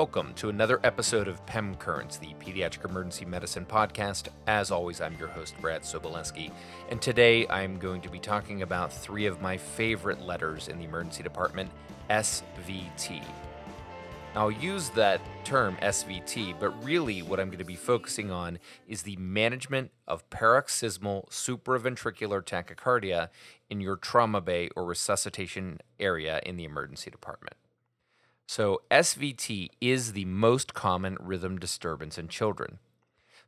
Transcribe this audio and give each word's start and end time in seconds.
Welcome 0.00 0.32
to 0.36 0.48
another 0.48 0.80
episode 0.82 1.28
of 1.28 1.44
PEM 1.44 1.74
Currents, 1.74 2.16
the 2.16 2.32
Pediatric 2.40 2.86
Emergency 2.86 3.26
Medicine 3.26 3.66
Podcast. 3.66 4.28
As 4.46 4.70
always, 4.70 5.02
I'm 5.02 5.14
your 5.18 5.28
host, 5.28 5.54
Brad 5.60 5.82
Sobolewski, 5.82 6.50
and 6.88 7.02
today 7.02 7.46
I'm 7.48 7.78
going 7.78 8.00
to 8.00 8.08
be 8.08 8.18
talking 8.18 8.62
about 8.62 8.90
three 8.90 9.26
of 9.26 9.42
my 9.42 9.58
favorite 9.58 10.22
letters 10.22 10.68
in 10.68 10.78
the 10.78 10.86
emergency 10.86 11.22
department 11.22 11.70
SVT. 12.08 13.22
I'll 14.34 14.50
use 14.50 14.88
that 14.90 15.20
term 15.44 15.76
SVT, 15.82 16.58
but 16.58 16.82
really 16.82 17.20
what 17.20 17.38
I'm 17.38 17.48
going 17.48 17.58
to 17.58 17.64
be 17.64 17.76
focusing 17.76 18.30
on 18.30 18.58
is 18.88 19.02
the 19.02 19.16
management 19.16 19.90
of 20.08 20.30
paroxysmal 20.30 21.28
supraventricular 21.30 22.42
tachycardia 22.42 23.28
in 23.68 23.82
your 23.82 23.96
trauma 23.96 24.40
bay 24.40 24.70
or 24.74 24.86
resuscitation 24.86 25.78
area 25.98 26.40
in 26.46 26.56
the 26.56 26.64
emergency 26.64 27.10
department. 27.10 27.56
So, 28.52 28.82
SVT 28.90 29.68
is 29.80 30.12
the 30.12 30.24
most 30.24 30.74
common 30.74 31.16
rhythm 31.20 31.60
disturbance 31.60 32.18
in 32.18 32.26
children. 32.26 32.80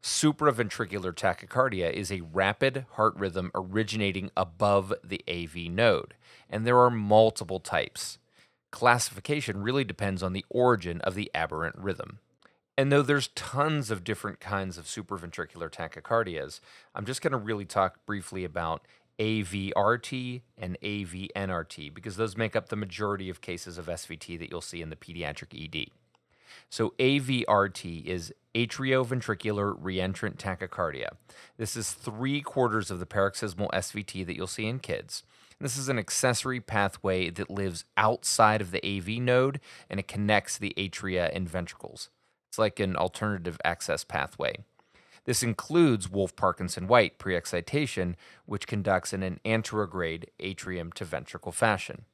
Supraventricular 0.01 1.13
tachycardia 1.13 1.93
is 1.93 2.13
a 2.13 2.21
rapid 2.21 2.87
heart 2.93 3.17
rhythm 3.17 3.51
originating 3.53 4.31
above 4.37 4.95
the 5.03 5.21
AV 5.29 5.69
node, 5.73 6.15
and 6.49 6.65
there 6.65 6.79
are 6.79 6.89
multiple 6.89 7.59
types. 7.59 8.19
Classification 8.71 9.61
really 9.61 9.83
depends 9.83 10.23
on 10.23 10.35
the 10.35 10.45
origin 10.49 11.01
of 11.01 11.17
the 11.17 11.33
aberrant 11.35 11.75
rhythm. 11.79 12.21
And 12.79 12.93
though 12.93 13.03
there's 13.03 13.27
tons 13.35 13.91
of 13.91 14.05
different 14.05 14.39
kinds 14.39 14.79
of 14.79 14.85
supraventricular 14.85 15.69
tachycardias, 15.69 16.61
I'm 16.95 17.07
just 17.07 17.23
going 17.23 17.33
to 17.33 17.39
really 17.39 17.65
talk 17.65 18.07
briefly 18.07 18.45
about 18.45 18.87
AVRT 19.23 20.43
and 20.59 20.77
AVNRT 20.83 21.95
because 21.95 22.17
those 22.17 22.37
make 22.37 22.57
up 22.57 22.69
the 22.69 22.77
majority 22.77 23.31
of 23.31 23.41
cases 23.41 23.79
of 23.79 23.87
SVT 23.87 24.37
that 24.41 24.51
you'll 24.51 24.61
see 24.61 24.83
in 24.83 24.91
the 24.91 24.97
pediatric 24.97 25.55
ED. 25.55 25.91
So, 26.69 26.95
AVRT 26.99 28.05
is 28.05 28.35
atrioventricular 28.55 29.81
reentrant 29.81 30.39
tachycardia. 30.39 31.11
This 31.57 31.77
is 31.77 31.93
three 31.93 32.41
quarters 32.41 32.91
of 32.91 32.99
the 32.99 33.07
paroxysmal 33.07 33.71
SVT 33.73 34.27
that 34.27 34.37
you'll 34.37 34.49
see 34.49 34.67
in 34.67 34.81
kids. 34.81 35.23
This 35.61 35.77
is 35.79 35.89
an 35.89 36.01
accessory 36.01 36.61
pathway 36.61 37.31
that 37.31 37.49
lives 37.49 37.85
outside 37.97 38.61
of 38.61 38.73
the 38.73 38.85
AV 38.85 39.23
node 39.23 39.61
and 39.89 40.01
it 40.01 40.09
connects 40.09 40.59
the 40.59 40.75
atria 40.77 41.31
and 41.33 41.49
ventricles. 41.49 42.11
It's 42.49 42.59
like 42.59 42.81
an 42.81 42.97
alternative 42.97 43.59
access 43.65 44.03
pathway. 44.03 44.65
This 45.25 45.43
includes 45.43 46.11
Wolff 46.11 46.35
Parkinson 46.35 46.89
White 46.89 47.19
preexcitation, 47.19 48.17
which 48.45 48.67
conducts 48.67 49.13
in 49.13 49.23
an 49.23 49.41
anterograde 49.45 50.25
atrium 50.41 50.93
to 50.93 51.05
ventricle 51.05 51.53
fashion. 51.53 52.05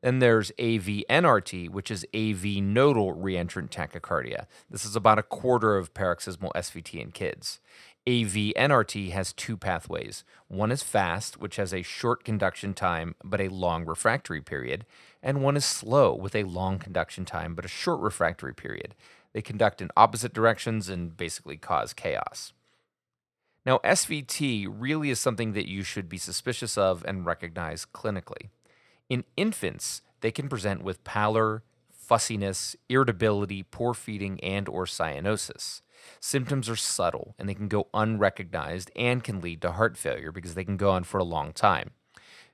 Then 0.00 0.20
there's 0.20 0.52
AVNRT, 0.52 1.70
which 1.70 1.90
is 1.90 2.06
AV 2.14 2.62
nodal 2.62 3.16
reentrant 3.16 3.70
tachycardia. 3.70 4.46
This 4.70 4.84
is 4.84 4.94
about 4.94 5.18
a 5.18 5.24
quarter 5.24 5.76
of 5.76 5.92
paroxysmal 5.92 6.52
SVT 6.54 7.00
in 7.00 7.10
kids. 7.10 7.58
AVNRT 8.06 9.10
has 9.10 9.32
two 9.32 9.56
pathways. 9.56 10.24
One 10.46 10.70
is 10.70 10.82
fast, 10.82 11.38
which 11.38 11.56
has 11.56 11.74
a 11.74 11.82
short 11.82 12.24
conduction 12.24 12.72
time 12.72 13.16
but 13.24 13.40
a 13.40 13.48
long 13.48 13.84
refractory 13.84 14.40
period, 14.40 14.86
and 15.22 15.42
one 15.42 15.56
is 15.56 15.64
slow 15.64 16.14
with 16.14 16.34
a 16.34 16.44
long 16.44 16.78
conduction 16.78 17.24
time 17.24 17.54
but 17.54 17.64
a 17.64 17.68
short 17.68 18.00
refractory 18.00 18.54
period. 18.54 18.94
They 19.38 19.42
conduct 19.42 19.80
in 19.80 19.92
opposite 19.96 20.32
directions 20.32 20.88
and 20.88 21.16
basically 21.16 21.56
cause 21.56 21.92
chaos. 21.92 22.52
Now, 23.64 23.78
SVT 23.84 24.66
really 24.68 25.10
is 25.10 25.20
something 25.20 25.52
that 25.52 25.68
you 25.68 25.84
should 25.84 26.08
be 26.08 26.18
suspicious 26.18 26.76
of 26.76 27.04
and 27.06 27.24
recognize 27.24 27.86
clinically. 27.86 28.48
In 29.08 29.22
infants, 29.36 30.02
they 30.22 30.32
can 30.32 30.48
present 30.48 30.82
with 30.82 31.04
pallor, 31.04 31.62
fussiness, 31.92 32.74
irritability, 32.88 33.62
poor 33.62 33.94
feeding, 33.94 34.40
and 34.40 34.68
or 34.68 34.86
cyanosis. 34.86 35.82
Symptoms 36.18 36.68
are 36.68 36.74
subtle 36.74 37.36
and 37.38 37.48
they 37.48 37.54
can 37.54 37.68
go 37.68 37.86
unrecognized 37.94 38.90
and 38.96 39.22
can 39.22 39.40
lead 39.40 39.62
to 39.62 39.70
heart 39.70 39.96
failure 39.96 40.32
because 40.32 40.54
they 40.54 40.64
can 40.64 40.76
go 40.76 40.90
on 40.90 41.04
for 41.04 41.18
a 41.18 41.24
long 41.24 41.52
time. 41.52 41.92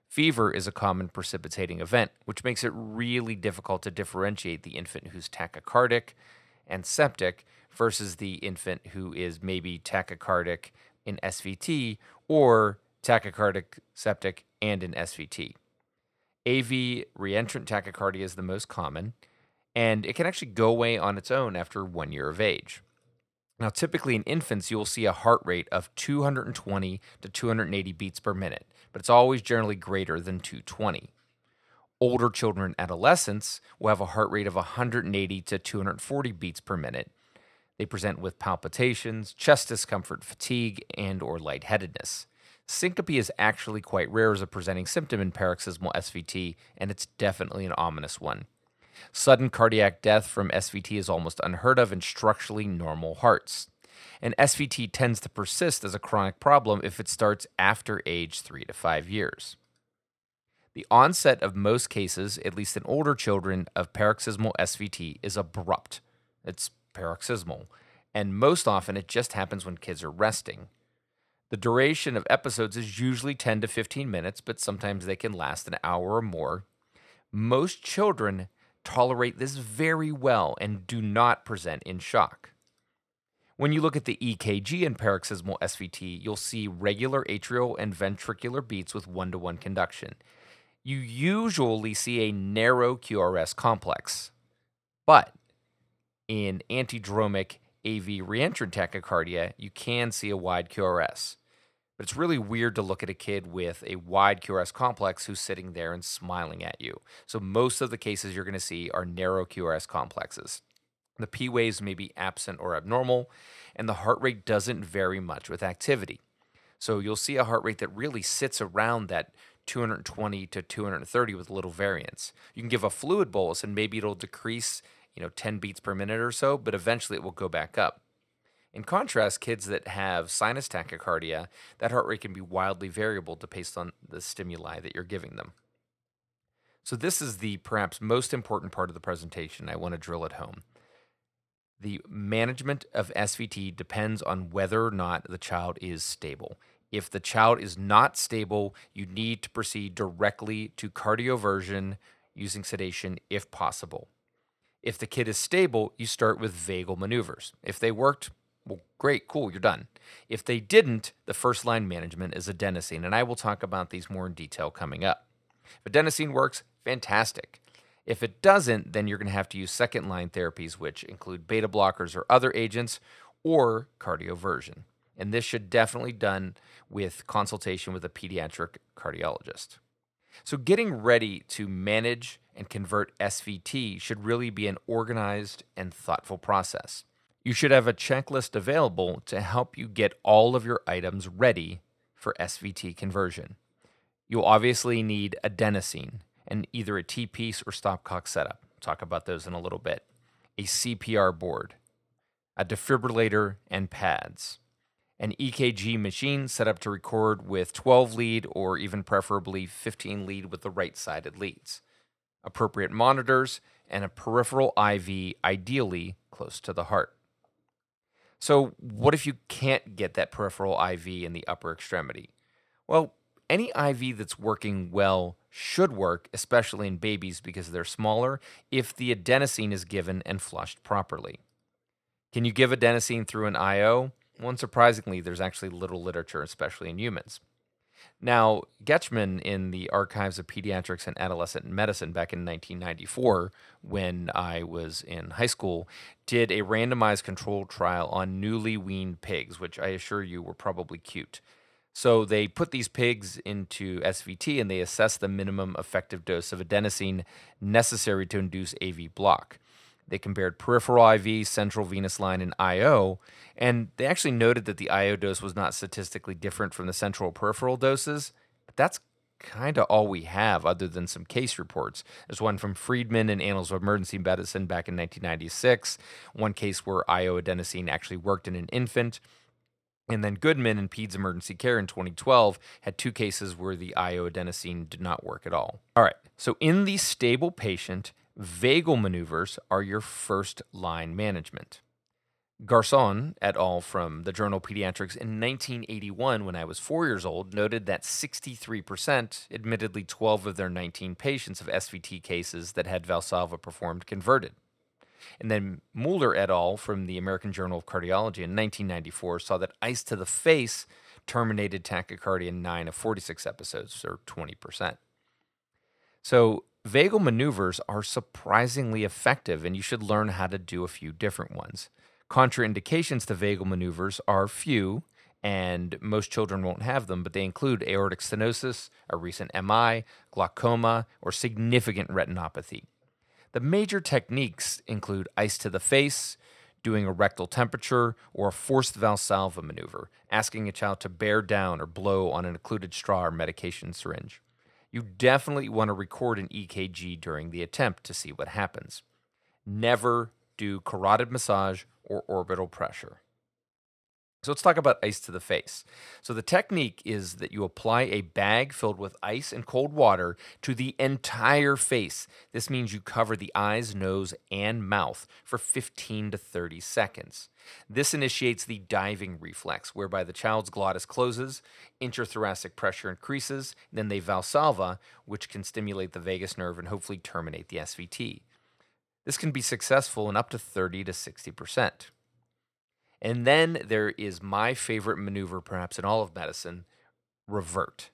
Fever 0.06 0.50
is 0.50 0.66
a 0.66 0.70
common 0.70 1.08
precipitating 1.08 1.80
event, 1.80 2.10
which 2.26 2.44
makes 2.44 2.62
it 2.62 2.72
really 2.74 3.34
difficult 3.34 3.80
to 3.84 3.90
differentiate 3.90 4.64
the 4.64 4.76
infant 4.76 5.08
who's 5.08 5.30
tachycardic, 5.30 6.10
and 6.66 6.86
septic 6.86 7.44
versus 7.70 8.16
the 8.16 8.34
infant 8.34 8.88
who 8.88 9.12
is 9.12 9.42
maybe 9.42 9.78
tachycardic 9.78 10.70
in 11.04 11.18
SVT 11.22 11.98
or 12.28 12.78
tachycardic 13.02 13.78
septic 13.92 14.44
and 14.62 14.82
in 14.82 14.92
SVT. 14.92 15.54
AV 16.46 17.04
reentrant 17.18 17.64
tachycardia 17.64 18.20
is 18.20 18.34
the 18.34 18.42
most 18.42 18.68
common, 18.68 19.14
and 19.74 20.04
it 20.06 20.14
can 20.14 20.26
actually 20.26 20.48
go 20.48 20.68
away 20.68 20.98
on 20.98 21.18
its 21.18 21.30
own 21.30 21.56
after 21.56 21.84
one 21.84 22.12
year 22.12 22.28
of 22.28 22.40
age. 22.40 22.82
Now, 23.58 23.68
typically 23.68 24.16
in 24.16 24.24
infants, 24.24 24.70
you'll 24.70 24.84
see 24.84 25.04
a 25.04 25.12
heart 25.12 25.40
rate 25.44 25.68
of 25.70 25.94
220 25.94 27.00
to 27.20 27.28
280 27.28 27.92
beats 27.92 28.20
per 28.20 28.34
minute, 28.34 28.66
but 28.92 29.00
it's 29.00 29.10
always 29.10 29.42
generally 29.42 29.76
greater 29.76 30.18
than 30.18 30.40
220. 30.40 31.10
Older 32.00 32.28
children 32.28 32.66
and 32.66 32.74
adolescents 32.78 33.60
will 33.78 33.88
have 33.88 34.00
a 34.00 34.06
heart 34.06 34.30
rate 34.30 34.46
of 34.46 34.56
180 34.56 35.40
to 35.42 35.58
240 35.58 36.32
beats 36.32 36.60
per 36.60 36.76
minute. 36.76 37.10
They 37.78 37.86
present 37.86 38.18
with 38.18 38.38
palpitations, 38.38 39.32
chest 39.32 39.68
discomfort, 39.68 40.24
fatigue, 40.24 40.84
and 40.96 41.22
or 41.22 41.38
lightheadedness. 41.38 42.26
Syncope 42.66 43.10
is 43.10 43.32
actually 43.38 43.80
quite 43.80 44.10
rare 44.10 44.32
as 44.32 44.40
a 44.40 44.46
presenting 44.46 44.86
symptom 44.86 45.20
in 45.20 45.32
paroxysmal 45.32 45.92
SVT, 45.94 46.56
and 46.78 46.90
it's 46.90 47.06
definitely 47.18 47.66
an 47.66 47.74
ominous 47.76 48.20
one. 48.20 48.46
Sudden 49.12 49.50
cardiac 49.50 50.02
death 50.02 50.26
from 50.26 50.50
SVT 50.50 50.98
is 50.98 51.08
almost 51.08 51.40
unheard 51.42 51.78
of 51.78 51.92
in 51.92 52.00
structurally 52.00 52.66
normal 52.66 53.16
hearts. 53.16 53.68
And 54.22 54.34
SVT 54.38 54.90
tends 54.92 55.20
to 55.20 55.28
persist 55.28 55.84
as 55.84 55.94
a 55.94 55.98
chronic 55.98 56.40
problem 56.40 56.80
if 56.82 56.98
it 57.00 57.08
starts 57.08 57.46
after 57.58 58.02
age 58.06 58.40
3 58.40 58.64
to 58.64 58.72
5 58.72 59.08
years. 59.10 59.56
The 60.74 60.86
onset 60.90 61.40
of 61.40 61.54
most 61.54 61.88
cases, 61.88 62.38
at 62.38 62.56
least 62.56 62.76
in 62.76 62.82
older 62.84 63.14
children, 63.14 63.68
of 63.76 63.92
paroxysmal 63.92 64.54
SVT 64.58 65.18
is 65.22 65.36
abrupt. 65.36 66.00
It's 66.44 66.70
paroxysmal. 66.92 67.70
And 68.12 68.36
most 68.36 68.66
often 68.66 68.96
it 68.96 69.06
just 69.06 69.34
happens 69.34 69.64
when 69.64 69.78
kids 69.78 70.02
are 70.02 70.10
resting. 70.10 70.66
The 71.50 71.56
duration 71.56 72.16
of 72.16 72.26
episodes 72.28 72.76
is 72.76 72.98
usually 72.98 73.36
10 73.36 73.60
to 73.60 73.68
15 73.68 74.10
minutes, 74.10 74.40
but 74.40 74.58
sometimes 74.58 75.06
they 75.06 75.14
can 75.14 75.32
last 75.32 75.68
an 75.68 75.76
hour 75.84 76.16
or 76.16 76.22
more. 76.22 76.64
Most 77.30 77.82
children 77.82 78.48
tolerate 78.82 79.38
this 79.38 79.54
very 79.56 80.10
well 80.10 80.56
and 80.60 80.86
do 80.88 81.00
not 81.00 81.44
present 81.44 81.84
in 81.84 82.00
shock. 82.00 82.50
When 83.56 83.72
you 83.72 83.80
look 83.80 83.94
at 83.94 84.06
the 84.06 84.18
EKG 84.20 84.82
in 84.82 84.96
paroxysmal 84.96 85.58
SVT, 85.62 86.20
you'll 86.20 86.34
see 86.34 86.66
regular 86.66 87.24
atrial 87.28 87.76
and 87.78 87.94
ventricular 87.94 88.66
beats 88.66 88.92
with 88.92 89.06
one 89.06 89.30
to 89.30 89.38
one 89.38 89.58
conduction 89.58 90.14
you 90.84 90.98
usually 90.98 91.94
see 91.94 92.20
a 92.20 92.32
narrow 92.32 92.96
QRS 92.96 93.56
complex. 93.56 94.30
But 95.06 95.34
in 96.28 96.62
antidromic 96.70 97.58
AV 97.86 98.26
reentrant 98.26 98.70
tachycardia, 98.70 99.52
you 99.56 99.70
can 99.70 100.12
see 100.12 100.30
a 100.30 100.36
wide 100.36 100.68
QRS. 100.68 101.36
But 101.96 102.04
it's 102.04 102.16
really 102.16 102.38
weird 102.38 102.74
to 102.74 102.82
look 102.82 103.02
at 103.02 103.10
a 103.10 103.14
kid 103.14 103.46
with 103.46 103.84
a 103.86 103.96
wide 103.96 104.40
QRS 104.40 104.72
complex 104.72 105.26
who's 105.26 105.40
sitting 105.40 105.72
there 105.72 105.92
and 105.92 106.04
smiling 106.04 106.62
at 106.64 106.76
you. 106.80 107.00
So 107.26 107.38
most 107.38 107.80
of 107.80 107.90
the 107.90 107.98
cases 107.98 108.34
you're 108.34 108.44
going 108.44 108.54
to 108.54 108.60
see 108.60 108.90
are 108.90 109.04
narrow 109.04 109.44
QRS 109.44 109.86
complexes. 109.86 110.62
The 111.18 111.28
P 111.28 111.48
waves 111.48 111.80
may 111.80 111.94
be 111.94 112.12
absent 112.16 112.58
or 112.60 112.74
abnormal, 112.74 113.30
and 113.76 113.88
the 113.88 113.94
heart 113.94 114.18
rate 114.20 114.44
doesn't 114.44 114.84
vary 114.84 115.20
much 115.20 115.48
with 115.48 115.62
activity. 115.62 116.20
So 116.80 116.98
you'll 116.98 117.16
see 117.16 117.36
a 117.36 117.44
heart 117.44 117.62
rate 117.62 117.78
that 117.78 117.94
really 117.94 118.22
sits 118.22 118.60
around 118.60 119.08
that 119.08 119.32
220 119.66 120.46
to 120.46 120.62
230 120.62 121.34
with 121.34 121.50
little 121.50 121.70
variance. 121.70 122.32
You 122.54 122.62
can 122.62 122.68
give 122.68 122.84
a 122.84 122.90
fluid 122.90 123.30
bolus 123.30 123.64
and 123.64 123.74
maybe 123.74 123.98
it'll 123.98 124.14
decrease, 124.14 124.82
you 125.14 125.22
know, 125.22 125.30
10 125.30 125.58
beats 125.58 125.80
per 125.80 125.94
minute 125.94 126.20
or 126.20 126.32
so, 126.32 126.56
but 126.58 126.74
eventually 126.74 127.16
it 127.16 127.22
will 127.22 127.30
go 127.30 127.48
back 127.48 127.78
up. 127.78 128.00
In 128.74 128.82
contrast, 128.82 129.40
kids 129.40 129.66
that 129.66 129.86
have 129.86 130.32
sinus 130.32 130.68
tachycardia, 130.68 131.46
that 131.78 131.92
heart 131.92 132.06
rate 132.06 132.22
can 132.22 132.32
be 132.32 132.40
wildly 132.40 132.88
variable 132.88 133.36
based 133.36 133.78
on 133.78 133.92
the 134.06 134.20
stimuli 134.20 134.80
that 134.80 134.94
you're 134.94 135.04
giving 135.04 135.36
them. 135.36 135.52
So, 136.82 136.96
this 136.96 137.22
is 137.22 137.38
the 137.38 137.58
perhaps 137.58 138.00
most 138.00 138.34
important 138.34 138.72
part 138.72 138.90
of 138.90 138.94
the 138.94 139.00
presentation. 139.00 139.68
I 139.68 139.76
want 139.76 139.92
to 139.92 139.98
drill 139.98 140.24
it 140.24 140.32
home. 140.32 140.64
The 141.80 142.00
management 142.08 142.84
of 142.92 143.12
SVT 143.14 143.76
depends 143.76 144.22
on 144.22 144.50
whether 144.50 144.84
or 144.84 144.90
not 144.90 145.24
the 145.28 145.38
child 145.38 145.78
is 145.80 146.02
stable. 146.02 146.58
If 146.94 147.10
the 147.10 147.18
child 147.18 147.58
is 147.58 147.76
not 147.76 148.16
stable, 148.16 148.72
you 148.92 149.04
need 149.04 149.42
to 149.42 149.50
proceed 149.50 149.96
directly 149.96 150.68
to 150.76 150.88
cardioversion 150.88 151.96
using 152.36 152.62
sedation 152.62 153.18
if 153.28 153.50
possible. 153.50 154.06
If 154.80 154.96
the 154.96 155.08
kid 155.08 155.26
is 155.26 155.36
stable, 155.36 155.92
you 155.98 156.06
start 156.06 156.38
with 156.38 156.54
vagal 156.54 156.96
maneuvers. 156.96 157.52
If 157.64 157.80
they 157.80 157.90
worked, 157.90 158.30
well, 158.64 158.78
great, 158.98 159.26
cool, 159.26 159.50
you're 159.50 159.58
done. 159.58 159.88
If 160.28 160.44
they 160.44 160.60
didn't, 160.60 161.12
the 161.26 161.34
first 161.34 161.64
line 161.64 161.88
management 161.88 162.36
is 162.36 162.46
adenosine, 162.46 163.04
and 163.04 163.12
I 163.12 163.24
will 163.24 163.34
talk 163.34 163.64
about 163.64 163.90
these 163.90 164.08
more 164.08 164.28
in 164.28 164.34
detail 164.34 164.70
coming 164.70 165.02
up. 165.04 165.26
If 165.84 165.90
adenosine 165.90 166.32
works, 166.32 166.62
fantastic. 166.84 167.60
If 168.06 168.22
it 168.22 168.40
doesn't, 168.40 168.92
then 168.92 169.08
you're 169.08 169.18
going 169.18 169.26
to 169.26 169.32
have 169.32 169.48
to 169.48 169.58
use 169.58 169.72
second 169.72 170.08
line 170.08 170.28
therapies, 170.28 170.74
which 170.74 171.02
include 171.02 171.48
beta 171.48 171.68
blockers 171.68 172.14
or 172.14 172.24
other 172.30 172.52
agents, 172.54 173.00
or 173.42 173.88
cardioversion. 173.98 174.84
And 175.16 175.32
this 175.32 175.44
should 175.44 175.70
definitely 175.70 176.12
be 176.12 176.18
done 176.18 176.56
with 176.90 177.26
consultation 177.26 177.92
with 177.92 178.04
a 178.04 178.08
pediatric 178.08 178.76
cardiologist. 178.96 179.78
So, 180.42 180.56
getting 180.56 180.92
ready 180.92 181.44
to 181.48 181.68
manage 181.68 182.40
and 182.56 182.68
convert 182.68 183.16
SVT 183.18 184.00
should 184.00 184.24
really 184.24 184.50
be 184.50 184.66
an 184.66 184.78
organized 184.86 185.62
and 185.76 185.94
thoughtful 185.94 186.38
process. 186.38 187.04
You 187.44 187.52
should 187.52 187.70
have 187.70 187.86
a 187.86 187.92
checklist 187.92 188.56
available 188.56 189.22
to 189.26 189.40
help 189.40 189.76
you 189.76 189.86
get 189.86 190.18
all 190.22 190.56
of 190.56 190.64
your 190.64 190.80
items 190.86 191.28
ready 191.28 191.82
for 192.14 192.34
SVT 192.40 192.96
conversion. 192.96 193.56
You'll 194.28 194.44
obviously 194.44 195.02
need 195.02 195.36
adenosine 195.44 196.20
and 196.48 196.66
either 196.72 196.96
a 196.96 197.02
T 197.02 197.26
piece 197.26 197.62
or 197.62 197.70
stopcock 197.70 198.26
setup. 198.26 198.64
Talk 198.80 199.02
about 199.02 199.26
those 199.26 199.46
in 199.46 199.52
a 199.52 199.60
little 199.60 199.78
bit. 199.78 200.04
A 200.56 200.62
CPR 200.62 201.38
board, 201.38 201.74
a 202.56 202.64
defibrillator, 202.64 203.56
and 203.68 203.90
pads. 203.90 204.60
An 205.18 205.32
EKG 205.38 205.98
machine 205.98 206.48
set 206.48 206.66
up 206.66 206.78
to 206.80 206.90
record 206.90 207.46
with 207.46 207.72
12 207.72 208.14
lead 208.14 208.46
or 208.50 208.76
even 208.76 209.02
preferably 209.02 209.66
15 209.66 210.26
lead 210.26 210.46
with 210.46 210.62
the 210.62 210.70
right 210.70 210.96
sided 210.96 211.38
leads. 211.38 211.82
Appropriate 212.42 212.90
monitors 212.90 213.60
and 213.88 214.04
a 214.04 214.08
peripheral 214.08 214.72
IV, 214.76 215.34
ideally 215.44 216.16
close 216.30 216.60
to 216.60 216.72
the 216.72 216.84
heart. 216.84 217.16
So, 218.40 218.74
what 218.78 219.14
if 219.14 219.26
you 219.26 219.34
can't 219.48 219.96
get 219.96 220.14
that 220.14 220.30
peripheral 220.30 220.78
IV 220.78 221.06
in 221.06 221.32
the 221.32 221.46
upper 221.46 221.72
extremity? 221.72 222.30
Well, 222.86 223.14
any 223.48 223.70
IV 223.70 224.18
that's 224.18 224.38
working 224.38 224.90
well 224.90 225.36
should 225.48 225.92
work, 225.92 226.28
especially 226.34 226.88
in 226.88 226.96
babies 226.96 227.40
because 227.40 227.70
they're 227.70 227.84
smaller, 227.84 228.40
if 228.70 228.94
the 228.94 229.14
adenosine 229.14 229.72
is 229.72 229.84
given 229.84 230.22
and 230.26 230.42
flushed 230.42 230.82
properly. 230.82 231.38
Can 232.32 232.44
you 232.44 232.52
give 232.52 232.70
adenosine 232.70 233.26
through 233.26 233.46
an 233.46 233.56
IO? 233.56 234.12
Unsurprisingly, 234.40 235.22
there's 235.22 235.40
actually 235.40 235.68
little 235.68 236.02
literature, 236.02 236.42
especially 236.42 236.90
in 236.90 236.98
humans. 236.98 237.40
Now, 238.20 238.62
Getschman 238.84 239.40
in 239.42 239.70
the 239.70 239.88
Archives 239.90 240.38
of 240.38 240.46
Pediatrics 240.46 241.06
and 241.06 241.18
Adolescent 241.18 241.66
Medicine 241.66 242.12
back 242.12 242.32
in 242.32 242.44
1994, 242.44 243.52
when 243.82 244.30
I 244.34 244.62
was 244.62 245.02
in 245.02 245.30
high 245.30 245.46
school, 245.46 245.88
did 246.26 246.50
a 246.50 246.62
randomized 246.62 247.22
controlled 247.22 247.68
trial 247.68 248.08
on 248.08 248.40
newly 248.40 248.76
weaned 248.76 249.20
pigs, 249.20 249.60
which 249.60 249.78
I 249.78 249.88
assure 249.88 250.22
you 250.22 250.42
were 250.42 250.54
probably 250.54 250.98
cute. 250.98 251.40
So 251.92 252.24
they 252.24 252.48
put 252.48 252.72
these 252.72 252.88
pigs 252.88 253.38
into 253.44 254.00
SVT 254.00 254.60
and 254.60 254.70
they 254.70 254.80
assessed 254.80 255.20
the 255.20 255.28
minimum 255.28 255.76
effective 255.78 256.24
dose 256.24 256.52
of 256.52 256.58
adenosine 256.58 257.24
necessary 257.60 258.26
to 258.26 258.38
induce 258.38 258.74
AV 258.82 259.14
block. 259.14 259.58
They 260.06 260.18
compared 260.18 260.58
peripheral 260.58 261.08
IV, 261.08 261.46
central 261.46 261.86
venous 261.86 262.20
line, 262.20 262.40
and 262.40 262.54
IO, 262.58 263.20
and 263.56 263.88
they 263.96 264.06
actually 264.06 264.32
noted 264.32 264.64
that 264.66 264.76
the 264.76 264.90
IO 264.90 265.16
dose 265.16 265.40
was 265.40 265.56
not 265.56 265.74
statistically 265.74 266.34
different 266.34 266.74
from 266.74 266.86
the 266.86 266.92
central 266.92 267.32
peripheral 267.32 267.76
doses. 267.76 268.32
But 268.66 268.76
that's 268.76 269.00
kind 269.38 269.78
of 269.78 269.84
all 269.84 270.06
we 270.06 270.22
have, 270.22 270.66
other 270.66 270.88
than 270.88 271.06
some 271.06 271.24
case 271.24 271.58
reports. 271.58 272.02
There's 272.28 272.40
one 272.40 272.58
from 272.58 272.74
Friedman 272.74 273.30
in 273.30 273.40
Annals 273.40 273.70
of 273.70 273.82
Emergency 273.82 274.18
Medicine 274.18 274.66
back 274.66 274.88
in 274.88 274.96
1996, 274.96 275.98
one 276.32 276.54
case 276.54 276.84
where 276.86 277.08
IO 277.10 277.40
adenosine 277.40 277.88
actually 277.88 278.16
worked 278.16 278.48
in 278.48 278.56
an 278.56 278.68
infant. 278.72 279.20
And 280.08 280.22
then 280.22 280.34
Goodman 280.34 280.78
in 280.78 280.88
Peds 280.88 281.14
Emergency 281.14 281.54
Care 281.54 281.78
in 281.78 281.86
2012 281.86 282.58
had 282.82 282.98
two 282.98 283.12
cases 283.12 283.56
where 283.56 283.76
the 283.76 283.94
IO 283.96 284.28
adenosine 284.28 284.88
did 284.88 285.00
not 285.00 285.24
work 285.24 285.46
at 285.46 285.54
all. 285.54 285.80
All 285.96 286.02
right, 286.02 286.16
so 286.36 286.56
in 286.60 286.84
the 286.84 286.98
stable 286.98 287.50
patient, 287.50 288.12
Vagal 288.38 289.00
maneuvers 289.00 289.58
are 289.70 289.82
your 289.82 290.00
first 290.00 290.62
line 290.72 291.14
management. 291.14 291.80
Garson 292.64 293.34
et 293.42 293.56
al. 293.56 293.80
from 293.80 294.22
the 294.22 294.32
journal 294.32 294.60
Pediatrics 294.60 295.16
in 295.16 295.40
1981, 295.40 296.44
when 296.44 296.56
I 296.56 296.64
was 296.64 296.78
four 296.78 297.06
years 297.06 297.26
old, 297.26 297.52
noted 297.52 297.86
that 297.86 298.02
63%, 298.02 299.46
admittedly 299.50 300.04
12 300.04 300.46
of 300.46 300.56
their 300.56 300.70
19 300.70 301.14
patients 301.14 301.60
of 301.60 301.66
SVT 301.66 302.22
cases 302.22 302.72
that 302.72 302.86
had 302.86 303.06
Valsalva 303.06 303.60
performed, 303.60 304.06
converted. 304.06 304.52
And 305.40 305.50
then 305.50 305.80
Mueller 305.92 306.34
et 306.34 306.50
al. 306.50 306.76
from 306.76 307.06
the 307.06 307.18
American 307.18 307.52
Journal 307.52 307.78
of 307.78 307.86
Cardiology 307.86 308.42
in 308.42 308.54
1994 308.54 309.40
saw 309.40 309.58
that 309.58 309.72
ice 309.82 310.02
to 310.04 310.16
the 310.16 310.26
face 310.26 310.86
terminated 311.26 311.84
tachycardia 311.84 312.48
in 312.48 312.62
9 312.62 312.88
of 312.88 312.94
46 312.94 313.46
episodes, 313.46 314.04
or 314.04 314.20
20%. 314.26 314.96
So 316.22 316.64
Vagal 316.86 317.18
maneuvers 317.18 317.80
are 317.88 318.02
surprisingly 318.02 319.04
effective, 319.04 319.64
and 319.64 319.74
you 319.74 319.80
should 319.80 320.02
learn 320.02 320.28
how 320.28 320.46
to 320.46 320.58
do 320.58 320.84
a 320.84 320.88
few 320.88 321.12
different 321.12 321.56
ones. 321.56 321.88
Contraindications 322.30 323.24
to 323.24 323.34
vagal 323.34 323.64
maneuvers 323.64 324.20
are 324.28 324.46
few, 324.46 325.02
and 325.42 325.96
most 326.02 326.30
children 326.30 326.62
won't 326.62 326.82
have 326.82 327.06
them, 327.06 327.22
but 327.22 327.32
they 327.32 327.42
include 327.42 327.82
aortic 327.84 328.20
stenosis, 328.20 328.90
a 329.08 329.16
recent 329.16 329.50
MI, 329.54 330.04
glaucoma, 330.30 331.06
or 331.22 331.32
significant 331.32 332.10
retinopathy. 332.10 332.82
The 333.52 333.60
major 333.60 334.02
techniques 334.02 334.82
include 334.86 335.28
ice 335.38 335.56
to 335.58 335.70
the 335.70 335.80
face, 335.80 336.36
doing 336.82 337.06
a 337.06 337.12
rectal 337.12 337.46
temperature, 337.46 338.14
or 338.34 338.48
a 338.48 338.52
forced 338.52 339.00
valsalva 339.00 339.62
maneuver, 339.62 340.10
asking 340.30 340.68
a 340.68 340.72
child 340.72 341.00
to 341.00 341.08
bear 341.08 341.40
down 341.40 341.80
or 341.80 341.86
blow 341.86 342.30
on 342.30 342.44
an 342.44 342.54
occluded 342.54 342.92
straw 342.92 343.24
or 343.24 343.30
medication 343.30 343.94
syringe 343.94 344.42
you 344.94 345.02
definitely 345.02 345.68
want 345.68 345.88
to 345.88 345.92
record 345.92 346.38
an 346.38 346.46
EKG 346.54 347.20
during 347.20 347.50
the 347.50 347.64
attempt 347.64 348.04
to 348.04 348.14
see 348.14 348.30
what 348.30 348.46
happens. 348.46 349.02
Never 349.66 350.30
do 350.56 350.78
carotid 350.82 351.32
massage 351.32 351.82
or 352.04 352.22
orbital 352.28 352.68
pressure. 352.68 353.20
So 354.44 354.52
let's 354.52 354.62
talk 354.62 354.76
about 354.76 354.98
ice 355.02 355.20
to 355.20 355.32
the 355.32 355.40
face. 355.40 355.84
So 356.22 356.34
the 356.34 356.42
technique 356.42 357.00
is 357.04 357.36
that 357.36 357.52
you 357.52 357.64
apply 357.64 358.02
a 358.02 358.20
bag 358.20 358.72
filled 358.72 358.98
with 358.98 359.16
ice 359.22 359.52
and 359.52 359.66
cold 359.66 359.92
water 359.92 360.36
to 360.62 360.74
the 360.74 360.94
entire 360.98 361.76
face. 361.76 362.26
This 362.52 362.68
means 362.68 362.92
you 362.92 363.00
cover 363.00 363.36
the 363.36 363.52
eyes, 363.54 363.94
nose, 363.94 364.34
and 364.50 364.86
mouth 364.86 365.26
for 365.42 365.58
15 365.58 366.32
to 366.32 366.38
30 366.38 366.80
seconds. 366.80 367.48
This 367.88 368.12
initiates 368.12 368.64
the 368.64 368.78
diving 368.78 369.38
reflex, 369.40 369.94
whereby 369.94 370.24
the 370.24 370.32
child's 370.32 370.70
glottis 370.70 371.06
closes, 371.06 371.62
intrathoracic 372.00 372.76
pressure 372.76 373.10
increases, 373.10 373.74
then 373.92 374.08
they 374.08 374.20
valsalva, 374.20 374.98
which 375.24 375.48
can 375.48 375.64
stimulate 375.64 376.12
the 376.12 376.20
vagus 376.20 376.58
nerve 376.58 376.78
and 376.78 376.88
hopefully 376.88 377.18
terminate 377.18 377.68
the 377.68 377.78
SVT. 377.78 378.42
This 379.24 379.38
can 379.38 379.50
be 379.50 379.62
successful 379.62 380.28
in 380.28 380.36
up 380.36 380.50
to 380.50 380.58
30 380.58 381.04
to 381.04 381.12
60 381.12 381.50
percent. 381.52 382.10
And 383.20 383.46
then 383.46 383.78
there 383.84 384.10
is 384.10 384.42
my 384.42 384.74
favorite 384.74 385.18
maneuver, 385.18 385.60
perhaps 385.60 385.98
in 385.98 386.04
all 386.04 386.22
of 386.22 386.34
medicine 386.34 386.84
revert. 387.48 388.10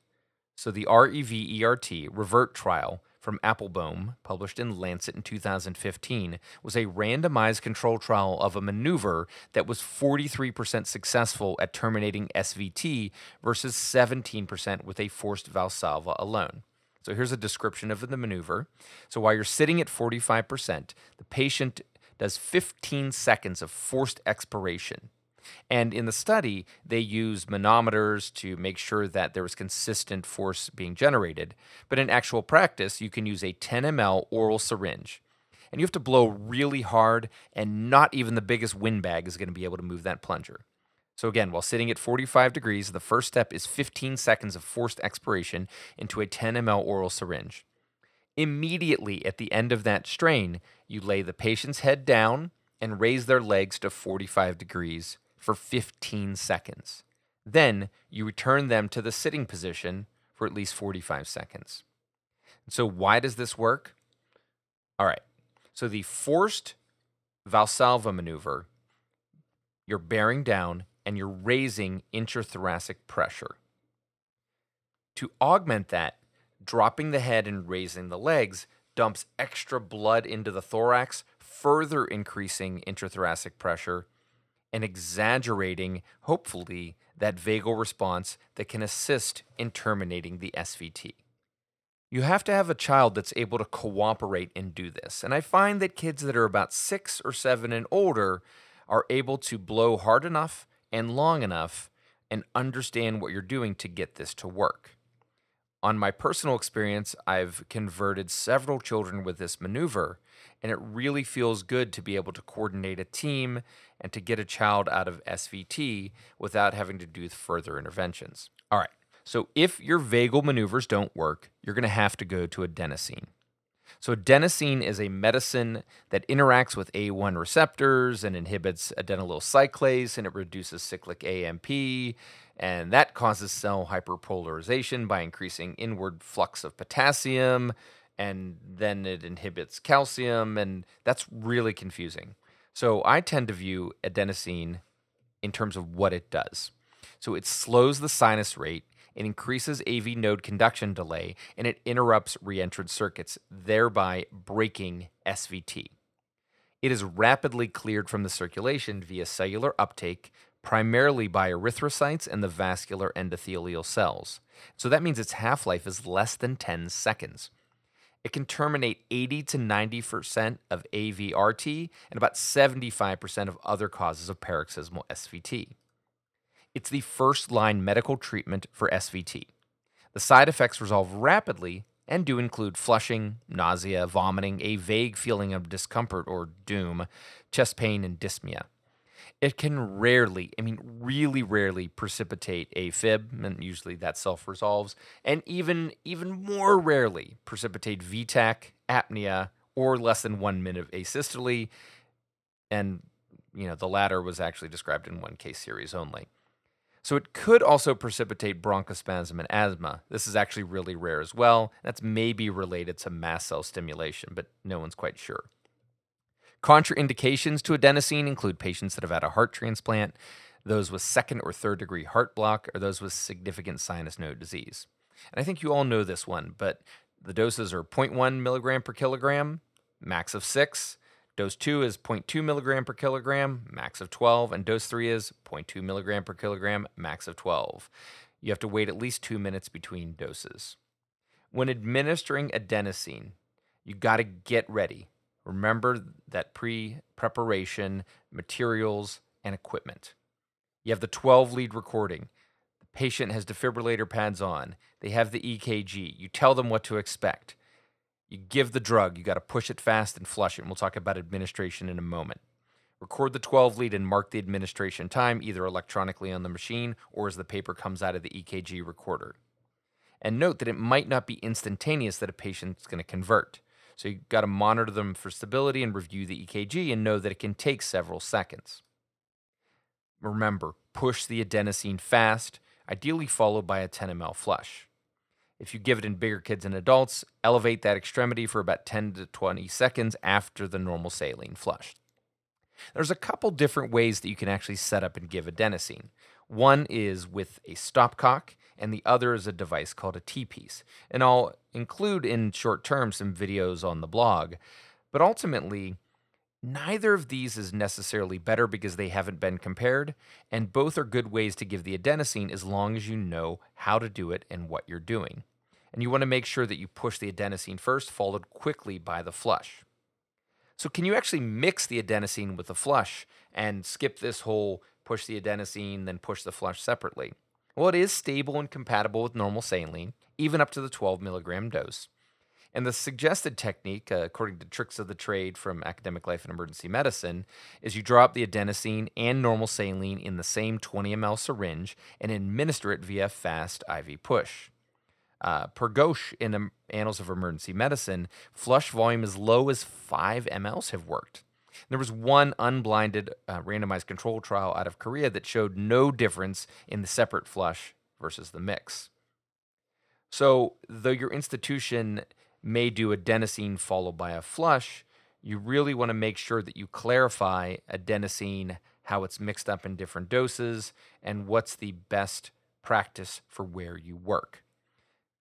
So 0.57 0.71
the 0.71 0.87
REVERT, 0.87 2.09
revert 2.12 2.54
trial 2.54 3.02
from 3.19 3.38
Appelboom, 3.42 4.16
published 4.23 4.59
in 4.59 4.78
Lancet 4.78 5.14
in 5.14 5.23
2015, 5.23 6.38
was 6.62 6.76
a 6.76 6.87
randomized 6.87 7.62
control 7.62 7.99
trial 7.99 8.38
of 8.40 8.57
a 8.57 8.61
maneuver 8.61 9.26
that 9.52 9.66
was 9.66 9.80
43% 9.80 10.87
successful 10.87 11.57
at 11.61 11.73
terminating 11.73 12.28
SVT 12.35 13.11
versus 13.42 13.75
17% 13.75 14.85
with 14.85 15.00
a 15.00 15.09
forced 15.09 15.52
Valsalva 15.52 16.14
alone. 16.19 16.62
So 17.02 17.14
here's 17.14 17.33
a 17.33 17.37
description 17.37 17.90
of 17.90 18.09
the 18.09 18.16
maneuver. 18.16 18.66
So 19.09 19.21
while 19.21 19.35
you're 19.35 19.45
sitting 19.45 19.80
at 19.80 19.88
45%, 19.88 20.92
the 21.16 21.25
patient 21.25 21.80
does 22.21 22.37
15 22.37 23.12
seconds 23.12 23.62
of 23.62 23.71
forced 23.71 24.21
expiration. 24.27 25.09
And 25.71 25.95
in 25.95 26.05
the 26.05 26.12
study, 26.12 26.67
they 26.85 26.99
use 26.99 27.47
manometers 27.47 28.31
to 28.35 28.59
make 28.59 28.77
sure 28.77 29.09
that 29.09 29.33
there 29.33 29.43
was 29.43 29.55
consistent 29.55 30.27
force 30.27 30.69
being 30.69 30.95
generated. 30.95 31.55
But 31.89 31.99
in 31.99 32.11
actual 32.11 32.43
practice, 32.43 33.00
you 33.00 33.09
can 33.09 33.25
use 33.25 33.43
a 33.43 33.53
10 33.53 33.85
ml 33.85 34.27
oral 34.31 34.59
syringe. 34.59 35.23
And 35.73 35.81
you 35.81 35.85
have 35.85 35.93
to 35.93 35.99
blow 35.99 36.27
really 36.27 36.83
hard, 36.83 37.31
and 37.55 37.89
not 37.89 38.12
even 38.12 38.35
the 38.35 38.43
biggest 38.43 38.75
windbag 38.75 39.27
is 39.27 39.39
going 39.39 39.49
to 39.49 39.55
be 39.55 39.65
able 39.65 39.79
to 39.79 39.83
move 39.83 40.03
that 40.03 40.21
plunger. 40.21 40.67
So, 41.17 41.27
again, 41.27 41.50
while 41.53 41.62
sitting 41.62 41.91
at 41.91 41.99
45 41.99 42.53
degrees, 42.53 42.93
the 42.93 43.00
first 43.00 43.29
step 43.29 43.55
is 43.55 43.65
15 43.65 44.19
seconds 44.19 44.57
of 44.57 44.62
forced 44.62 45.00
expiration 45.00 45.69
into 45.97 46.21
a 46.21 46.27
10 46.27 46.55
ml 46.55 46.85
oral 46.85 47.09
syringe. 47.09 47.65
Immediately 48.40 49.26
at 49.26 49.37
the 49.37 49.52
end 49.52 49.70
of 49.70 49.85
that 49.85 50.06
strain, 50.06 50.62
you 50.88 51.02
lay 51.02 51.20
the 51.20 51.35
patient's 51.35 51.80
head 51.80 52.06
down 52.06 52.52
and 52.80 52.99
raise 52.99 53.26
their 53.26 53.42
legs 53.42 53.78
to 53.80 53.90
45 53.90 54.56
degrees 54.56 55.18
for 55.38 55.54
15 55.54 56.37
seconds. 56.37 57.02
Then 57.44 57.90
you 58.09 58.25
return 58.25 58.68
them 58.68 58.88
to 58.88 59.02
the 59.02 59.12
sitting 59.12 59.44
position 59.44 60.06
for 60.35 60.47
at 60.47 60.54
least 60.54 60.75
45 60.75 61.28
seconds. 61.28 61.85
So, 62.66 62.87
why 62.87 63.20
does 63.20 63.35
this 63.35 63.59
work? 63.59 63.94
All 64.99 65.04
right. 65.04 65.20
So, 65.75 65.87
the 65.87 66.00
forced 66.00 66.76
Valsalva 67.47 68.14
maneuver, 68.14 68.68
you're 69.87 69.99
bearing 69.99 70.44
down 70.44 70.85
and 71.04 71.18
you're 71.18 71.28
raising 71.28 72.04
intrathoracic 72.14 72.97
pressure. 73.06 73.56
To 75.16 75.30
augment 75.42 75.88
that, 75.88 76.20
dropping 76.64 77.11
the 77.11 77.21
head 77.21 77.47
and 77.47 77.69
raising 77.69 78.09
the 78.09 78.19
legs 78.19 78.67
dumps 78.97 79.26
extra 79.38 79.81
blood 79.81 80.26
into 80.26 80.50
the 80.50 80.62
thorax, 80.62 81.25
further 81.38 82.05
increasing 82.05 82.83
intrathoracic 82.87 83.52
pressure 83.59 84.07
and 84.73 84.85
exaggerating, 84.85 86.02
hopefully, 86.23 86.97
that 87.17 87.37
vagal 87.37 87.79
response 87.79 88.38
that 88.55 88.69
can 88.69 88.83
assist 88.83 89.43
in 89.59 89.71
terminating 89.71 90.38
the 90.38 90.52
SVT. 90.57 91.14
You 92.11 92.23
have 92.23 92.43
to 92.45 92.52
have 92.52 92.71
a 92.71 92.75
child 92.75 93.14
that's 93.14 93.33
able 93.37 93.59
to 93.59 93.64
cooperate 93.64 94.50
and 94.57 94.75
do 94.75 94.90
this. 94.90 95.23
And 95.23 95.33
I 95.33 95.40
find 95.40 95.81
that 95.81 95.97
kids 95.97 96.23
that 96.23 96.37
are 96.37 96.45
about 96.45 96.73
six 96.73 97.21
or 97.25 97.33
seven 97.33 97.73
and 97.73 97.87
older 97.90 98.43
are 98.88 99.07
able 99.09 99.38
to 99.38 99.59
blow 99.59 99.97
hard 99.97 100.25
enough 100.25 100.67
and 100.93 101.14
long 101.14 101.43
enough 101.43 101.88
and 102.31 102.43
understand 102.55 103.21
what 103.21 103.33
you're 103.33 103.43
doing 103.43 103.75
to 103.76 103.88
get 103.88 104.17
this 104.17 104.35
to 104.35 104.49
work. 104.49 104.97
On 105.82 105.99
my 105.99 106.10
personal 106.10 106.56
experience, 106.56 107.16
I've 107.26 107.64
converted 107.70 108.30
several 108.30 108.80
children 108.80 109.25
with 109.25 109.38
this 109.38 109.62
maneuver, 109.62 110.20
and 110.62 110.70
it 110.70 110.78
really 110.78 111.25
feels 111.25 111.62
good 111.62 111.90
to 111.94 112.02
be 112.02 112.16
able 112.16 112.34
to 112.34 112.42
coordinate 112.42 113.00
a 113.00 113.04
team 113.04 113.62
and 113.99 114.12
to 114.12 114.20
get 114.20 114.38
a 114.38 114.44
child 114.44 114.90
out 114.90 115.08
of 115.08 115.25
SVT 115.25 116.12
without 116.38 116.75
having 116.75 116.99
to 116.99 117.06
do 117.06 117.26
further 117.30 117.78
interventions. 117.78 118.50
All 118.70 118.78
right, 118.78 118.90
so 119.25 119.49
if 119.54 119.80
your 119.80 119.99
vagal 119.99 120.44
maneuvers 120.44 120.87
don't 120.87 121.16
work, 121.16 121.50
you're 121.64 121.75
going 121.75 121.82
to 121.82 121.88
have 121.88 122.16
to 122.18 122.26
go 122.26 122.46
to 122.46 122.60
adenosine. 122.60 123.28
So, 124.00 124.16
adenosine 124.16 124.83
is 124.83 124.99
a 124.99 125.11
medicine 125.11 125.83
that 126.09 126.26
interacts 126.26 126.75
with 126.75 126.90
A1 126.92 127.38
receptors 127.38 128.25
and 128.25 128.35
inhibits 128.35 128.95
adenylyl 128.97 129.42
cyclase, 129.42 130.16
and 130.16 130.26
it 130.26 130.35
reduces 130.35 130.83
cyclic 130.83 131.23
AMP, 131.23 132.16
and 132.57 132.90
that 132.92 133.12
causes 133.12 133.52
cell 133.52 133.88
hyperpolarization 133.90 135.07
by 135.07 135.21
increasing 135.21 135.75
inward 135.75 136.23
flux 136.23 136.64
of 136.64 136.78
potassium, 136.78 137.75
and 138.19 138.57
then 138.66 139.04
it 139.04 139.23
inhibits 139.23 139.78
calcium, 139.78 140.57
and 140.57 140.87
that's 141.04 141.26
really 141.30 141.75
confusing. 141.75 142.37
So, 142.73 143.02
I 143.04 143.21
tend 143.21 143.49
to 143.49 143.54
view 143.54 143.92
adenosine 144.02 144.80
in 145.42 145.52
terms 145.52 145.76
of 145.76 145.95
what 145.95 146.14
it 146.14 146.30
does. 146.30 146.71
So, 147.19 147.35
it 147.35 147.45
slows 147.45 148.00
the 148.00 148.09
sinus 148.09 148.57
rate 148.57 148.85
it 149.14 149.26
increases 149.26 149.83
AV 149.87 150.17
node 150.17 150.43
conduction 150.43 150.95
delay 150.95 151.35
and 151.57 151.67
it 151.67 151.81
interrupts 151.85 152.37
reentrant 152.45 152.90
circuits, 152.90 153.38
thereby 153.50 154.26
breaking 154.33 155.09
SVT. 155.26 155.87
It 156.83 156.90
is 156.90 157.05
rapidly 157.05 157.69
cleared 157.69 158.09
from 158.09 158.23
the 158.23 158.31
circulation 158.31 159.02
via 159.02 159.26
cellular 159.26 159.75
uptake, 159.79 160.33
primarily 160.62 161.29
by 161.29 161.50
erythrocytes 161.50 162.26
and 162.26 162.43
the 162.43 162.49
vascular 162.49 163.12
endothelial 163.14 163.85
cells. 163.85 164.40
So 164.76 164.88
that 164.88 165.02
means 165.02 165.19
its 165.19 165.33
half 165.33 165.67
life 165.67 165.87
is 165.87 166.07
less 166.07 166.37
than 166.37 166.57
10 166.57 166.88
seconds. 166.88 167.50
It 168.23 168.33
can 168.33 168.45
terminate 168.45 169.05
80 169.11 169.43
to 169.45 169.59
90% 169.59 170.59
of 170.71 170.85
AVRT 170.93 171.90
and 172.11 172.17
about 172.17 172.35
75% 172.35 173.49
of 173.49 173.59
other 173.64 173.88
causes 173.88 174.29
of 174.29 174.40
paroxysmal 174.40 175.07
SVT. 175.09 175.69
It's 176.75 176.91
the 176.91 177.00
first 177.00 177.50
line 177.50 177.85
medical 177.85 178.17
treatment 178.17 178.67
for 178.73 178.89
SVT. 178.93 179.45
The 180.12 180.21
side 180.21 180.49
effects 180.49 180.81
resolve 180.81 181.12
rapidly 181.15 181.85
and 182.07 182.25
do 182.25 182.39
include 182.39 182.77
flushing, 182.77 183.37
nausea, 183.49 184.07
vomiting, 184.07 184.61
a 184.62 184.77
vague 184.77 185.17
feeling 185.17 185.55
of 185.55 185.69
discomfort 185.69 186.25
or 186.27 186.50
doom, 186.67 187.07
chest 187.53 187.77
pain, 187.77 188.05
and 188.05 188.19
dyspnea. 188.19 188.62
It 189.41 189.57
can 189.57 189.99
rarely, 189.99 190.50
I 190.59 190.62
mean, 190.62 190.79
really 191.00 191.43
rarely 191.43 191.89
precipitate 191.89 192.73
AFib, 192.75 193.45
and 193.45 193.62
usually 193.62 193.95
that 193.97 194.19
self 194.19 194.47
resolves, 194.49 194.97
and 195.25 195.43
even 195.47 195.93
even 196.05 196.31
more 196.31 196.79
rarely 196.79 197.37
precipitate 197.45 198.03
VTach, 198.03 198.73
apnea, 198.89 199.50
or 199.75 199.97
less 199.97 200.23
than 200.23 200.41
one 200.41 200.62
minute 200.62 200.83
of 200.83 200.91
asystole. 200.91 201.69
And 202.71 203.03
you 203.55 203.67
know, 203.67 203.75
the 203.75 203.89
latter 203.89 204.21
was 204.21 204.41
actually 204.41 204.69
described 204.69 205.07
in 205.07 205.21
one 205.21 205.37
case 205.37 205.59
series 205.59 205.95
only. 205.95 206.29
So 207.02 207.16
it 207.16 207.33
could 207.33 207.62
also 207.62 207.95
precipitate 207.95 208.62
bronchospasm 208.62 209.38
and 209.38 209.47
asthma. 209.50 210.02
This 210.11 210.26
is 210.26 210.37
actually 210.37 210.64
really 210.64 210.95
rare 210.95 211.21
as 211.21 211.35
well. 211.35 211.73
That's 211.83 212.02
maybe 212.02 212.50
related 212.50 212.99
to 212.99 213.11
mast 213.11 213.47
cell 213.47 213.62
stimulation, 213.62 214.33
but 214.35 214.47
no 214.64 214.78
one's 214.78 214.95
quite 214.95 215.19
sure. 215.19 215.45
Contraindications 216.62 217.62
to 217.62 217.73
adenosine 217.76 218.26
include 218.26 218.59
patients 218.59 218.95
that 218.95 219.02
have 219.02 219.11
had 219.11 219.25
a 219.25 219.30
heart 219.30 219.52
transplant, 219.52 220.16
those 220.62 220.92
with 220.92 221.00
second 221.00 221.40
or 221.40 221.54
third 221.54 221.78
degree 221.78 222.04
heart 222.04 222.35
block, 222.35 222.69
or 222.75 222.80
those 222.80 223.00
with 223.00 223.14
significant 223.14 223.80
sinus 223.80 224.19
node 224.19 224.38
disease. 224.38 224.87
And 225.33 225.40
I 225.40 225.45
think 225.45 225.62
you 225.62 225.73
all 225.73 225.85
know 225.85 226.04
this 226.04 226.26
one, 226.26 226.54
but 226.59 226.83
the 227.23 227.33
doses 227.33 227.73
are 227.73 227.83
0.1 227.83 228.40
milligram 228.42 228.83
per 228.83 228.92
kilogram, 228.92 229.61
max 230.02 230.35
of 230.35 230.45
6, 230.45 230.99
Dose 231.40 231.56
2 231.56 231.82
is 231.82 231.97
0.2 231.97 232.44
milligram 232.44 232.85
per 232.85 232.92
kilogram, 232.92 233.62
max 233.73 234.02
of 234.02 234.11
12, 234.11 234.52
and 234.52 234.62
dose 234.62 234.87
3 234.88 235.09
is 235.09 235.32
0.2 235.47 235.82
milligram 235.82 236.23
per 236.23 236.35
kilogram, 236.35 236.87
max 236.99 237.26
of 237.26 237.35
12. 237.35 237.88
You 238.42 238.52
have 238.52 238.59
to 238.59 238.68
wait 238.68 238.90
at 238.90 238.99
least 238.99 239.23
two 239.23 239.38
minutes 239.38 239.70
between 239.70 240.12
doses. 240.12 240.76
When 241.50 241.70
administering 241.70 242.50
adenosine, 242.50 243.30
you 243.87 243.94
got 243.94 244.18
to 244.18 244.25
get 244.25 244.68
ready. 244.68 245.09
Remember 245.47 246.04
that 246.28 246.52
pre 246.52 246.99
preparation, 247.16 248.04
materials, 248.30 249.20
and 249.42 249.54
equipment. 249.54 250.12
You 250.85 250.92
have 250.92 251.00
the 251.00 251.06
12 251.06 251.54
lead 251.54 251.73
recording. 251.73 252.28
The 252.80 252.87
patient 252.92 253.32
has 253.32 253.47
defibrillator 253.47 254.06
pads 254.06 254.42
on. 254.42 254.76
They 255.00 255.09
have 255.09 255.30
the 255.30 255.40
EKG. 255.40 256.20
You 256.20 256.28
tell 256.28 256.54
them 256.54 256.68
what 256.68 256.85
to 256.85 256.99
expect. 256.99 257.56
You 258.30 258.38
give 258.38 258.72
the 258.72 258.80
drug, 258.80 259.18
you 259.18 259.25
got 259.25 259.34
to 259.34 259.40
push 259.40 259.70
it 259.70 259.80
fast 259.80 260.16
and 260.16 260.26
flush 260.26 260.58
it. 260.58 260.62
And 260.62 260.70
we'll 260.70 260.76
talk 260.76 260.96
about 260.96 261.18
administration 261.18 261.88
in 261.88 261.99
a 261.99 262.02
moment. 262.02 262.40
Record 263.00 263.32
the 263.32 263.38
12 263.38 263.76
lead 263.76 263.92
and 263.92 264.06
mark 264.06 264.30
the 264.30 264.38
administration 264.38 265.08
time 265.08 265.42
either 265.42 265.64
electronically 265.64 266.30
on 266.30 266.42
the 266.42 266.49
machine 266.49 266.96
or 267.10 267.26
as 267.26 267.37
the 267.37 267.44
paper 267.44 267.75
comes 267.75 268.02
out 268.02 268.14
of 268.14 268.22
the 268.22 268.30
EKG 268.30 268.87
recorder. 268.87 269.34
And 270.22 270.38
note 270.38 270.58
that 270.58 270.68
it 270.68 270.78
might 270.78 271.08
not 271.08 271.26
be 271.26 271.34
instantaneous 271.34 272.18
that 272.18 272.28
a 272.28 272.32
patient's 272.34 272.87
going 272.87 272.99
to 272.99 273.04
convert. 273.04 273.60
So 273.96 274.08
you've 274.08 274.28
got 274.28 274.42
to 274.42 274.46
monitor 274.46 274.92
them 274.92 275.14
for 275.14 275.30
stability 275.30 275.82
and 275.82 275.94
review 275.94 276.26
the 276.26 276.46
EKG 276.46 276.92
and 276.92 277.02
know 277.02 277.18
that 277.18 277.32
it 277.32 277.38
can 277.38 277.54
take 277.54 277.82
several 277.82 278.20
seconds. 278.20 278.82
Remember, 280.20 280.75
push 280.92 281.25
the 281.25 281.42
adenosine 281.42 282.00
fast, 282.00 282.60
ideally 282.88 283.26
followed 283.26 283.66
by 283.66 283.80
a 283.80 283.88
10 283.88 284.10
ml 284.10 284.37
flush. 284.37 284.87
If 285.61 285.75
you 285.75 285.79
give 285.79 285.99
it 285.99 286.07
in 286.07 286.14
bigger 286.14 286.40
kids 286.40 286.64
and 286.64 286.75
adults, 286.75 287.23
elevate 287.45 287.83
that 287.83 287.97
extremity 287.97 288.47
for 288.47 288.61
about 288.61 288.87
10 288.87 289.12
to 289.12 289.26
20 289.26 289.69
seconds 289.69 290.17
after 290.23 290.67
the 290.67 290.79
normal 290.79 291.11
saline 291.11 291.55
flush. 291.55 291.95
There's 292.95 293.11
a 293.11 293.14
couple 293.14 293.50
different 293.50 293.93
ways 293.93 294.21
that 294.21 294.31
you 294.31 294.37
can 294.37 294.49
actually 294.49 294.76
set 294.76 295.05
up 295.05 295.19
and 295.19 295.29
give 295.29 295.45
adenosine. 295.45 296.09
One 296.49 296.87
is 296.88 297.29
with 297.29 297.61
a 297.69 297.75
stopcock, 297.75 298.57
and 298.79 298.90
the 298.90 299.02
other 299.05 299.35
is 299.35 299.47
a 299.47 299.52
device 299.52 299.93
called 299.93 300.17
a 300.17 300.21
T 300.21 300.47
piece. 300.47 300.83
And 301.11 301.23
I'll 301.23 301.55
include 301.75 302.25
in 302.25 302.52
short 302.52 302.83
term 302.83 303.12
some 303.12 303.35
videos 303.35 303.85
on 303.85 304.00
the 304.00 304.09
blog. 304.09 304.55
But 305.12 305.21
ultimately, 305.21 305.97
neither 306.62 307.12
of 307.12 307.29
these 307.29 307.59
is 307.59 307.75
necessarily 307.75 308.38
better 308.38 308.67
because 308.67 308.97
they 308.97 309.11
haven't 309.11 309.40
been 309.40 309.59
compared, 309.59 310.14
and 310.50 310.73
both 310.73 310.97
are 310.97 311.05
good 311.05 311.31
ways 311.31 311.55
to 311.57 311.67
give 311.67 311.85
the 311.85 311.99
adenosine 311.99 312.50
as 312.50 312.64
long 312.64 312.97
as 312.97 313.11
you 313.11 313.19
know 313.19 313.61
how 313.75 313.99
to 313.99 314.09
do 314.09 314.31
it 314.31 314.47
and 314.50 314.71
what 314.71 314.85
you're 314.87 314.99
doing 314.99 315.45
and 315.92 316.02
you 316.02 316.11
want 316.11 316.23
to 316.23 316.26
make 316.26 316.47
sure 316.47 316.66
that 316.66 316.78
you 316.78 316.88
push 316.88 317.18
the 317.18 317.30
adenosine 317.30 317.78
first, 317.78 318.11
followed 318.11 318.50
quickly 318.50 318.99
by 318.99 319.23
the 319.23 319.32
flush. 319.32 319.82
So, 320.76 320.88
can 320.88 321.04
you 321.04 321.14
actually 321.14 321.40
mix 321.40 321.87
the 321.87 322.02
adenosine 322.02 322.56
with 322.56 322.66
the 322.66 322.75
flush 322.75 323.26
and 323.52 323.85
skip 323.85 324.18
this 324.18 324.40
whole 324.40 324.82
push 325.04 325.26
the 325.26 325.40
adenosine, 325.40 326.06
then 326.06 326.18
push 326.18 326.42
the 326.42 326.52
flush 326.52 326.80
separately? 326.80 327.32
Well, 327.76 327.88
it 327.88 327.94
is 327.94 328.12
stable 328.12 328.59
and 328.59 328.70
compatible 328.70 329.23
with 329.23 329.35
normal 329.35 329.62
saline, 329.62 330.14
even 330.38 330.61
up 330.61 330.70
to 330.73 330.80
the 330.80 330.88
12 330.88 331.20
milligram 331.20 331.68
dose. 331.68 332.09
And 332.73 332.87
the 332.87 332.92
suggested 332.92 333.56
technique, 333.56 334.12
uh, 334.12 334.23
according 334.23 334.59
to 334.59 334.66
Tricks 334.66 334.99
of 334.99 335.09
the 335.09 335.14
Trade 335.14 335.59
from 335.59 335.82
Academic 335.85 336.26
Life 336.26 336.44
in 336.44 336.50
Emergency 336.50 336.88
Medicine, 336.88 337.44
is 337.82 337.97
you 337.97 338.02
drop 338.02 338.32
the 338.32 338.47
adenosine 338.47 339.09
and 339.16 339.42
normal 339.42 339.66
saline 339.66 340.18
in 340.18 340.37
the 340.37 340.44
same 340.44 340.78
20 340.78 341.16
ml 341.16 341.38
syringe 341.38 341.97
and 342.20 342.30
administer 342.30 342.92
it 342.92 343.04
via 343.04 343.28
fast 343.28 343.82
IV 343.88 344.23
push. 344.23 344.70
Uh, 345.40 345.68
per 345.68 345.88
Ghosh 345.88 346.35
in 346.38 346.50
the 346.50 346.70
Annals 346.90 347.20
of 347.20 347.30
Emergency 347.30 347.73
Medicine, 347.73 348.28
flush 348.52 348.90
volume 348.90 349.23
as 349.23 349.37
low 349.37 349.70
as 349.70 349.82
5 349.82 350.47
mLs 350.47 350.90
have 350.90 351.06
worked. 351.06 351.44
There 351.88 351.99
was 351.99 352.12
one 352.12 352.54
unblinded 352.59 353.30
uh, 353.49 353.62
randomized 353.62 354.06
control 354.06 354.40
trial 354.40 354.75
out 354.76 354.87
of 354.87 354.99
Korea 354.99 355.30
that 355.30 355.47
showed 355.47 355.76
no 355.76 356.11
difference 356.11 356.66
in 356.87 357.00
the 357.00 357.06
separate 357.06 357.47
flush 357.47 357.94
versus 358.20 358.50
the 358.50 358.61
mix. 358.61 359.09
So, 360.30 360.75
though 360.88 361.11
your 361.11 361.32
institution 361.32 362.23
may 362.62 362.90
do 362.90 363.14
adenosine 363.16 363.78
followed 363.78 364.16
by 364.16 364.32
a 364.32 364.42
flush, 364.42 365.04
you 365.42 365.59
really 365.59 365.94
want 365.94 366.11
to 366.11 366.14
make 366.14 366.37
sure 366.37 366.62
that 366.62 366.76
you 366.76 366.87
clarify 366.87 367.76
adenosine, 367.92 368.78
how 369.04 369.25
it's 369.25 369.40
mixed 369.40 369.68
up 369.68 369.87
in 369.87 369.97
different 369.97 370.28
doses, 370.28 370.92
and 371.23 371.47
what's 371.47 371.75
the 371.75 371.92
best 371.92 372.50
practice 372.82 373.40
for 373.49 373.64
where 373.64 373.99
you 373.99 374.16
work. 374.16 374.62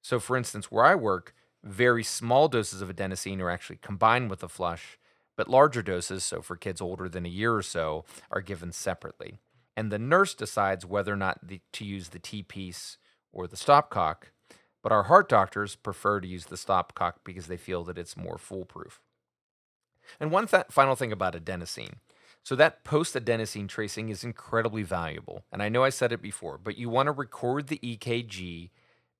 So, 0.01 0.19
for 0.19 0.37
instance, 0.37 0.71
where 0.71 0.85
I 0.85 0.95
work, 0.95 1.33
Very 1.61 2.05
small 2.05 2.47
doses 2.47 2.81
of 2.81 2.87
adenosine 2.89 3.41
are 3.41 3.49
actually 3.49 3.79
combined 3.81 4.29
with 4.29 4.39
the 4.39 4.47
flush, 4.47 4.97
but 5.35 5.49
larger 5.49 5.81
doses, 5.81 6.23
so 6.23 6.41
for 6.41 6.55
kids 6.55 6.79
older 6.79 7.09
than 7.09 7.25
a 7.25 7.29
year 7.29 7.53
or 7.53 7.61
so, 7.61 8.05
are 8.31 8.39
given 8.41 8.71
separately. 8.71 9.39
And 9.75 9.91
the 9.91 9.99
nurse 9.99 10.33
decides 10.33 10.85
whether 10.85 11.11
or 11.11 11.17
not 11.17 11.45
the, 11.45 11.59
to 11.73 11.83
use 11.83 12.09
the 12.09 12.19
T 12.19 12.43
piece 12.43 12.97
or 13.33 13.45
the 13.45 13.57
stopcock, 13.57 14.31
but 14.81 14.93
our 14.93 15.03
heart 15.03 15.27
doctors 15.27 15.75
prefer 15.75 16.21
to 16.21 16.27
use 16.29 16.45
the 16.45 16.55
stopcock 16.55 17.15
because 17.25 17.47
they 17.47 17.57
feel 17.57 17.83
that 17.83 17.97
it's 17.97 18.15
more 18.15 18.37
foolproof. 18.37 19.01
And 20.19 20.31
one 20.31 20.47
th- 20.47 20.65
final 20.69 20.95
thing 20.95 21.11
about 21.11 21.33
adenosine. 21.35 21.95
So, 22.43 22.55
that 22.55 22.83
post 22.83 23.15
adenosine 23.15 23.67
tracing 23.67 24.09
is 24.09 24.23
incredibly 24.23 24.83
valuable. 24.83 25.43
And 25.51 25.61
I 25.61 25.69
know 25.69 25.83
I 25.83 25.89
said 25.89 26.11
it 26.11 26.21
before, 26.21 26.57
but 26.57 26.77
you 26.77 26.89
want 26.89 27.07
to 27.07 27.11
record 27.11 27.67
the 27.67 27.79
EKG 27.83 28.71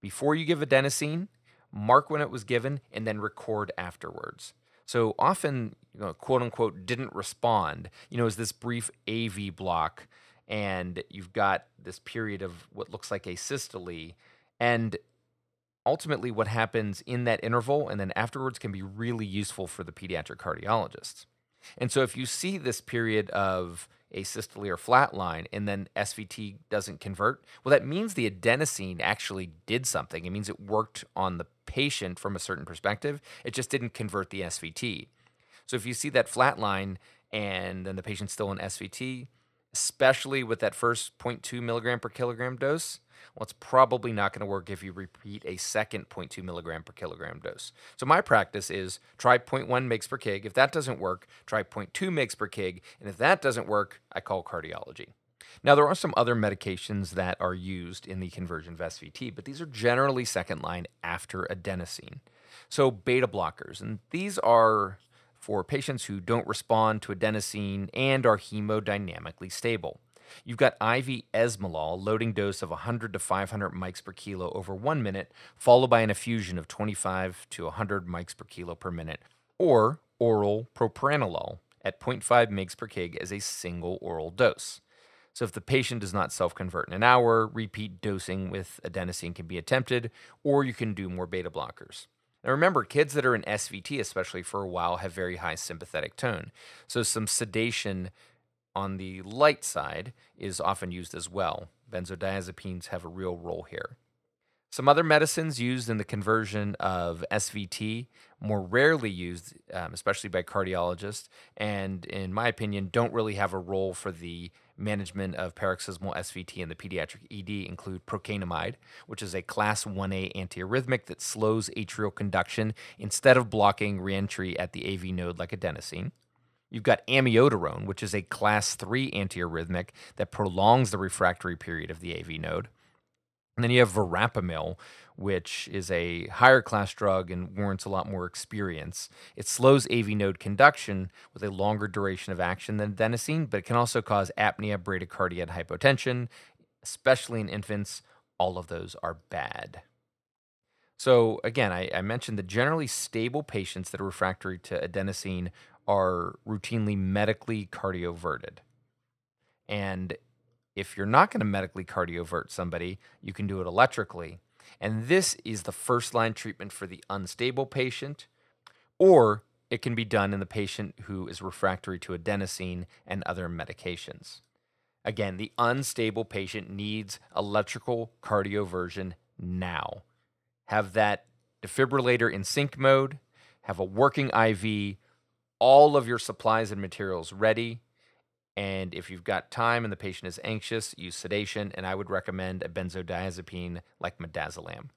before 0.01 0.36
you 0.36 0.46
give 0.46 0.60
adenosine, 0.60 1.27
mark 1.72 2.10
when 2.10 2.22
it 2.22 2.29
was 2.29 2.44
given, 2.44 2.82
and 2.91 3.06
then 3.06 3.20
record 3.20 3.72
afterwards. 3.77 4.53
So, 4.86 5.13
often, 5.20 5.75
you 5.94 6.01
know, 6.01 6.13
quote 6.13 6.41
unquote, 6.41 6.86
didn't 6.86 7.13
respond, 7.13 7.89
you 8.10 8.18
know, 8.18 8.25
is 8.25 8.38
this 8.38 8.51
brief 8.51 8.89
AV 9.08 9.56
block, 9.56 10.08
and 10.48 11.03
you've 11.10 11.32
got 11.32 11.65
this 11.82 12.00
period 12.00 12.41
of 12.41 12.68
what 12.72 12.89
looks 12.89 13.12
like 13.12 13.24
asystole. 13.24 14.13
And 14.60 14.98
ultimately 15.86 16.32
what 16.32 16.48
happens 16.48 17.01
in 17.01 17.24
that 17.24 17.39
interval 17.44 17.89
and 17.89 18.00
then 18.00 18.12
afterwards 18.15 18.60
can 18.60 18.72
be 18.72 18.82
really 18.82 19.25
useful 19.25 19.68
for 19.68 19.84
the 19.84 19.91
pediatric 19.91 20.38
cardiologists. 20.38 21.25
And 21.77 21.91
so 21.91 22.03
if 22.03 22.15
you 22.15 22.25
see 22.25 22.58
this 22.58 22.79
period 22.79 23.29
of 23.32 23.88
asystole 24.16 24.68
or 24.68 24.78
flatline 24.78 25.46
and 25.54 25.68
then 25.68 25.88
SVT 25.96 26.56
doesn't 26.70 27.00
convert, 27.00 27.44
well, 27.63 27.72
that 27.72 27.86
means 27.86 28.13
the 28.13 28.30
adenosine 28.30 29.00
actually 29.01 29.51
did 29.66 29.86
something. 29.86 30.25
It 30.25 30.32
means 30.32 30.50
it 30.50 30.60
worked 30.60 31.06
on 31.16 31.38
the 31.38 31.46
patient 31.66 32.20
from 32.20 32.36
a 32.36 32.39
certain 32.39 32.66
perspective. 32.66 33.22
It 33.44 33.54
just 33.54 33.70
didn't 33.70 33.94
convert 33.94 34.30
the 34.30 34.42
SVT. 34.42 35.08
So 35.66 35.75
if 35.75 35.86
you 35.86 35.94
see 35.94 36.10
that 36.10 36.28
flatline 36.28 36.98
and 37.32 37.86
then 37.86 37.96
the 37.96 38.04
patient's 38.04 38.34
still 38.34 38.51
in 38.51 38.58
SVT, 38.58 39.28
especially 39.74 40.44
with 40.44 40.60
that 40.60 40.74
first 40.74 41.18
0.2 41.20 41.62
milligram 41.62 42.00
per 42.00 42.10
kilogram 42.10 42.58
dose, 42.58 43.00
well, 43.35 43.43
it's 43.43 43.53
probably 43.53 44.11
not 44.11 44.33
going 44.33 44.41
to 44.41 44.45
work 44.45 44.69
if 44.69 44.83
you 44.83 44.91
repeat 44.91 45.43
a 45.45 45.57
second 45.57 46.09
0.2 46.09 46.43
milligram 46.43 46.83
per 46.83 46.93
kilogram 46.93 47.39
dose. 47.43 47.71
So 47.97 48.05
my 48.05 48.21
practice 48.21 48.69
is 48.69 48.99
try 49.17 49.38
0.1 49.38 49.67
mg 49.67 50.09
per 50.09 50.17
kg. 50.17 50.45
If 50.45 50.53
that 50.53 50.71
doesn't 50.71 50.99
work, 50.99 51.27
try 51.45 51.63
0.2 51.63 51.89
mg 52.09 52.38
per 52.38 52.47
kg. 52.47 52.81
And 52.99 53.09
if 53.09 53.17
that 53.17 53.41
doesn't 53.41 53.67
work, 53.67 54.01
I 54.11 54.19
call 54.19 54.43
cardiology. 54.43 55.07
Now, 55.63 55.75
there 55.75 55.88
are 55.88 55.95
some 55.95 56.13
other 56.15 56.35
medications 56.35 57.11
that 57.11 57.38
are 57.39 57.53
used 57.53 58.07
in 58.07 58.19
the 58.19 58.29
conversion 58.29 58.73
of 58.73 58.79
SVT, 58.79 59.33
but 59.35 59.45
these 59.45 59.59
are 59.59 59.65
generally 59.65 60.23
second 60.25 60.61
line 60.61 60.85
after 61.03 61.47
adenosine. 61.49 62.19
So, 62.69 62.91
beta 62.91 63.27
blockers, 63.27 63.81
and 63.81 63.99
these 64.11 64.38
are 64.39 64.99
for 65.39 65.63
patients 65.63 66.05
who 66.05 66.19
don't 66.19 66.47
respond 66.47 67.01
to 67.01 67.13
adenosine 67.13 67.89
and 67.93 68.25
are 68.25 68.38
hemodynamically 68.38 69.51
stable. 69.51 69.99
You've 70.45 70.57
got 70.57 70.74
IV 70.74 71.24
esmolol, 71.33 72.03
loading 72.03 72.33
dose 72.33 72.62
of 72.62 72.69
100 72.69 73.13
to 73.13 73.19
500 73.19 73.74
mics 73.74 74.03
per 74.03 74.13
kilo 74.13 74.51
over 74.51 74.74
one 74.75 75.03
minute, 75.03 75.31
followed 75.57 75.89
by 75.89 76.01
an 76.01 76.09
infusion 76.09 76.57
of 76.57 76.67
25 76.67 77.48
to 77.51 77.65
100 77.65 78.07
mics 78.07 78.36
per 78.36 78.45
kilo 78.45 78.75
per 78.75 78.91
minute, 78.91 79.21
or 79.57 80.00
oral 80.19 80.69
propranolol 80.75 81.60
at 81.84 81.99
0.5 81.99 82.49
mg 82.49 82.77
per 82.77 82.88
kg 82.88 83.15
as 83.17 83.32
a 83.32 83.39
single 83.39 83.97
oral 84.01 84.32
dose. 84.32 84.82
So, 85.34 85.45
if 85.45 85.51
the 85.51 85.62
patient 85.62 86.01
does 86.01 86.13
not 86.13 86.34
self 86.34 86.54
convert 86.54 86.88
in 86.88 86.93
an 86.93 87.04
hour, 87.04 87.47
repeat 87.47 88.01
dosing 88.01 88.49
with 88.49 88.80
adenosine 88.84 89.34
can 89.34 89.47
be 89.47 89.58
attempted, 89.58 90.12
or 90.43 90.63
you 90.63 90.73
can 90.73 90.93
do 90.93 91.10
more 91.10 91.27
beta 91.27 91.49
blockers. 91.49 92.08
Now, 92.43 92.51
remember, 92.51 92.84
kids 92.84 93.13
that 93.13 93.25
are 93.25 93.36
in 93.36 93.43
SVT, 93.43 93.99
especially 93.99 94.43
for 94.43 94.63
a 94.63 94.67
while, 94.67 94.97
have 94.97 95.13
very 95.13 95.38
high 95.38 95.56
sympathetic 95.56 96.15
tone. 96.15 96.51
So, 96.88 97.04
some 97.04 97.27
sedation 97.27 98.10
on 98.75 98.97
the 98.97 99.21
light 99.21 99.63
side 99.63 100.13
is 100.38 100.60
often 100.60 100.91
used 100.91 101.15
as 101.15 101.29
well. 101.29 101.69
Benzodiazepines 101.91 102.88
have 102.88 103.03
a 103.03 103.10
real 103.10 103.36
role 103.36 103.65
here. 103.69 103.97
Some 104.71 104.88
other 104.88 105.03
medicines 105.03 105.60
used 105.60 105.89
in 105.89 105.97
the 105.97 106.03
conversion 106.03 106.75
of 106.79 107.25
SVT, 107.32 108.05
more 108.39 108.62
rarely 108.62 109.10
used, 109.10 109.55
um, 109.73 109.93
especially 109.93 110.29
by 110.29 110.43
cardiologists, 110.43 111.27
and 111.58 112.05
in 112.05 112.32
my 112.32 112.47
opinion, 112.47 112.89
don't 112.91 113.12
really 113.12 113.34
have 113.34 113.51
a 113.51 113.58
role 113.58 113.95
for 113.95 114.12
the 114.12 114.51
management 114.77 115.36
of 115.36 115.55
paroxysmal 115.55 116.13
SVT 116.13 116.58
in 116.58 116.69
the 116.69 116.75
pediatric 116.75 117.25
ED, 117.32 117.67
include 117.67 118.05
procainamide, 118.05 118.75
which 119.08 119.23
is 119.23 119.34
a 119.34 119.41
class 119.41 119.86
1A 119.86 120.34
antiarrhythmic 120.36 121.08
that 121.08 121.19
slows 121.19 121.71
atrial 121.75 122.13
conduction 122.13 122.75
instead 122.99 123.38
of 123.38 123.49
blocking 123.49 123.99
reentry 123.99 124.58
at 124.60 124.73
the 124.73 124.93
AV 124.93 125.05
node 125.05 125.39
like 125.39 125.49
adenosine. 125.49 126.12
You've 126.69 126.84
got 126.84 127.05
amiodarone, 127.08 127.86
which 127.86 128.03
is 128.03 128.13
a 128.13 128.21
class 128.21 128.75
3 128.75 129.12
antiarrhythmic 129.12 129.89
that 130.17 130.32
prolongs 130.32 130.91
the 130.91 130.97
refractory 130.97 131.55
period 131.55 131.89
of 131.89 131.99
the 131.99 132.17
AV 132.17 132.39
node. 132.39 132.67
And 133.58 133.63
then 133.63 133.71
you 133.71 133.79
have 133.79 133.91
verapamil, 133.91 134.77
which 135.17 135.67
is 135.69 135.91
a 135.91 136.27
higher 136.27 136.62
class 136.62 136.93
drug 136.93 137.29
and 137.29 137.58
warrants 137.58 137.84
a 137.84 137.89
lot 137.89 138.10
more 138.10 138.25
experience. 138.25 139.10
It 139.36 139.47
slows 139.47 139.86
AV 139.91 140.10
node 140.10 140.39
conduction 140.39 141.12
with 141.34 141.43
a 141.43 141.51
longer 141.51 141.89
duration 141.89 142.32
of 142.32 142.39
action 142.39 142.77
than 142.77 142.93
adenosine, 142.93 143.49
but 143.49 143.58
it 143.58 143.65
can 143.65 143.75
also 143.75 144.01
cause 144.01 144.32
apnea, 144.38 144.77
bradycardia, 144.77 145.41
and 145.41 145.51
hypotension, 145.51 146.29
especially 146.82 147.41
in 147.41 147.49
infants. 147.49 148.01
All 148.38 148.58
of 148.58 148.67
those 148.67 148.95
are 149.03 149.17
bad. 149.29 149.82
So, 150.97 151.41
again, 151.43 151.73
I, 151.73 151.89
I 151.93 152.01
mentioned 152.01 152.38
the 152.38 152.43
generally 152.43 152.88
stable 152.88 153.43
patients 153.43 153.89
that 153.89 153.99
are 153.99 154.05
refractory 154.05 154.58
to 154.60 154.88
adenosine 154.88 155.49
are 155.89 156.38
routinely 156.47 156.95
medically 156.95 157.67
cardioverted. 157.71 158.60
And 159.67 160.15
if 160.75 160.95
you're 160.95 161.08
not 161.08 161.32
going 161.32 161.39
to 161.39 161.45
medically 161.45 161.84
cardiovert 161.84 162.52
somebody, 162.52 162.99
you 163.23 163.34
can 163.34 163.47
do 163.47 163.60
it 163.60 163.65
electrically. 163.65 164.38
And 164.80 165.08
this 165.08 165.36
is 165.43 165.63
the 165.63 165.71
first 165.71 166.13
line 166.13 166.36
treatment 166.36 166.71
for 166.71 166.86
the 166.86 167.04
unstable 167.10 167.65
patient, 167.65 168.28
or 168.99 169.43
it 169.71 169.82
can 169.82 169.95
be 169.95 170.06
done 170.06 170.32
in 170.32 170.39
the 170.39 170.45
patient 170.45 170.93
who 171.06 171.28
is 171.28 171.41
refractory 171.41 171.97
to 171.99 172.13
adenosine 172.13 172.86
and 173.08 173.23
other 173.25 173.49
medications. 173.49 174.41
Again, 175.04 175.38
the 175.38 175.52
unstable 175.58 176.23
patient 176.23 176.69
needs 176.69 177.19
electrical 177.36 178.12
cardioversion 178.21 179.13
now. 179.39 180.04
Have 180.67 180.93
that 180.93 181.25
defibrillator 181.63 182.32
in 182.32 182.43
sync 182.43 182.78
mode, 182.78 183.17
have 183.62 183.80
a 183.80 183.84
working 183.84 184.30
IV, 184.30 184.97
all 185.60 185.95
of 185.95 186.08
your 186.08 186.19
supplies 186.19 186.72
and 186.72 186.82
materials 186.82 187.32
ready. 187.32 187.82
And 188.58 188.93
if 188.93 189.10
you've 189.10 189.24
got 189.24 189.52
time 189.52 189.84
and 189.86 189.91
the 189.91 189.98
patient 189.98 190.28
is 190.28 190.39
anxious, 190.43 190.95
use 190.98 191.15
sedation. 191.15 191.72
And 191.76 191.86
I 191.86 191.95
would 191.95 192.10
recommend 192.10 192.63
a 192.63 192.69
benzodiazepine 192.69 193.82
like 194.00 194.17
midazolam. 194.17 194.89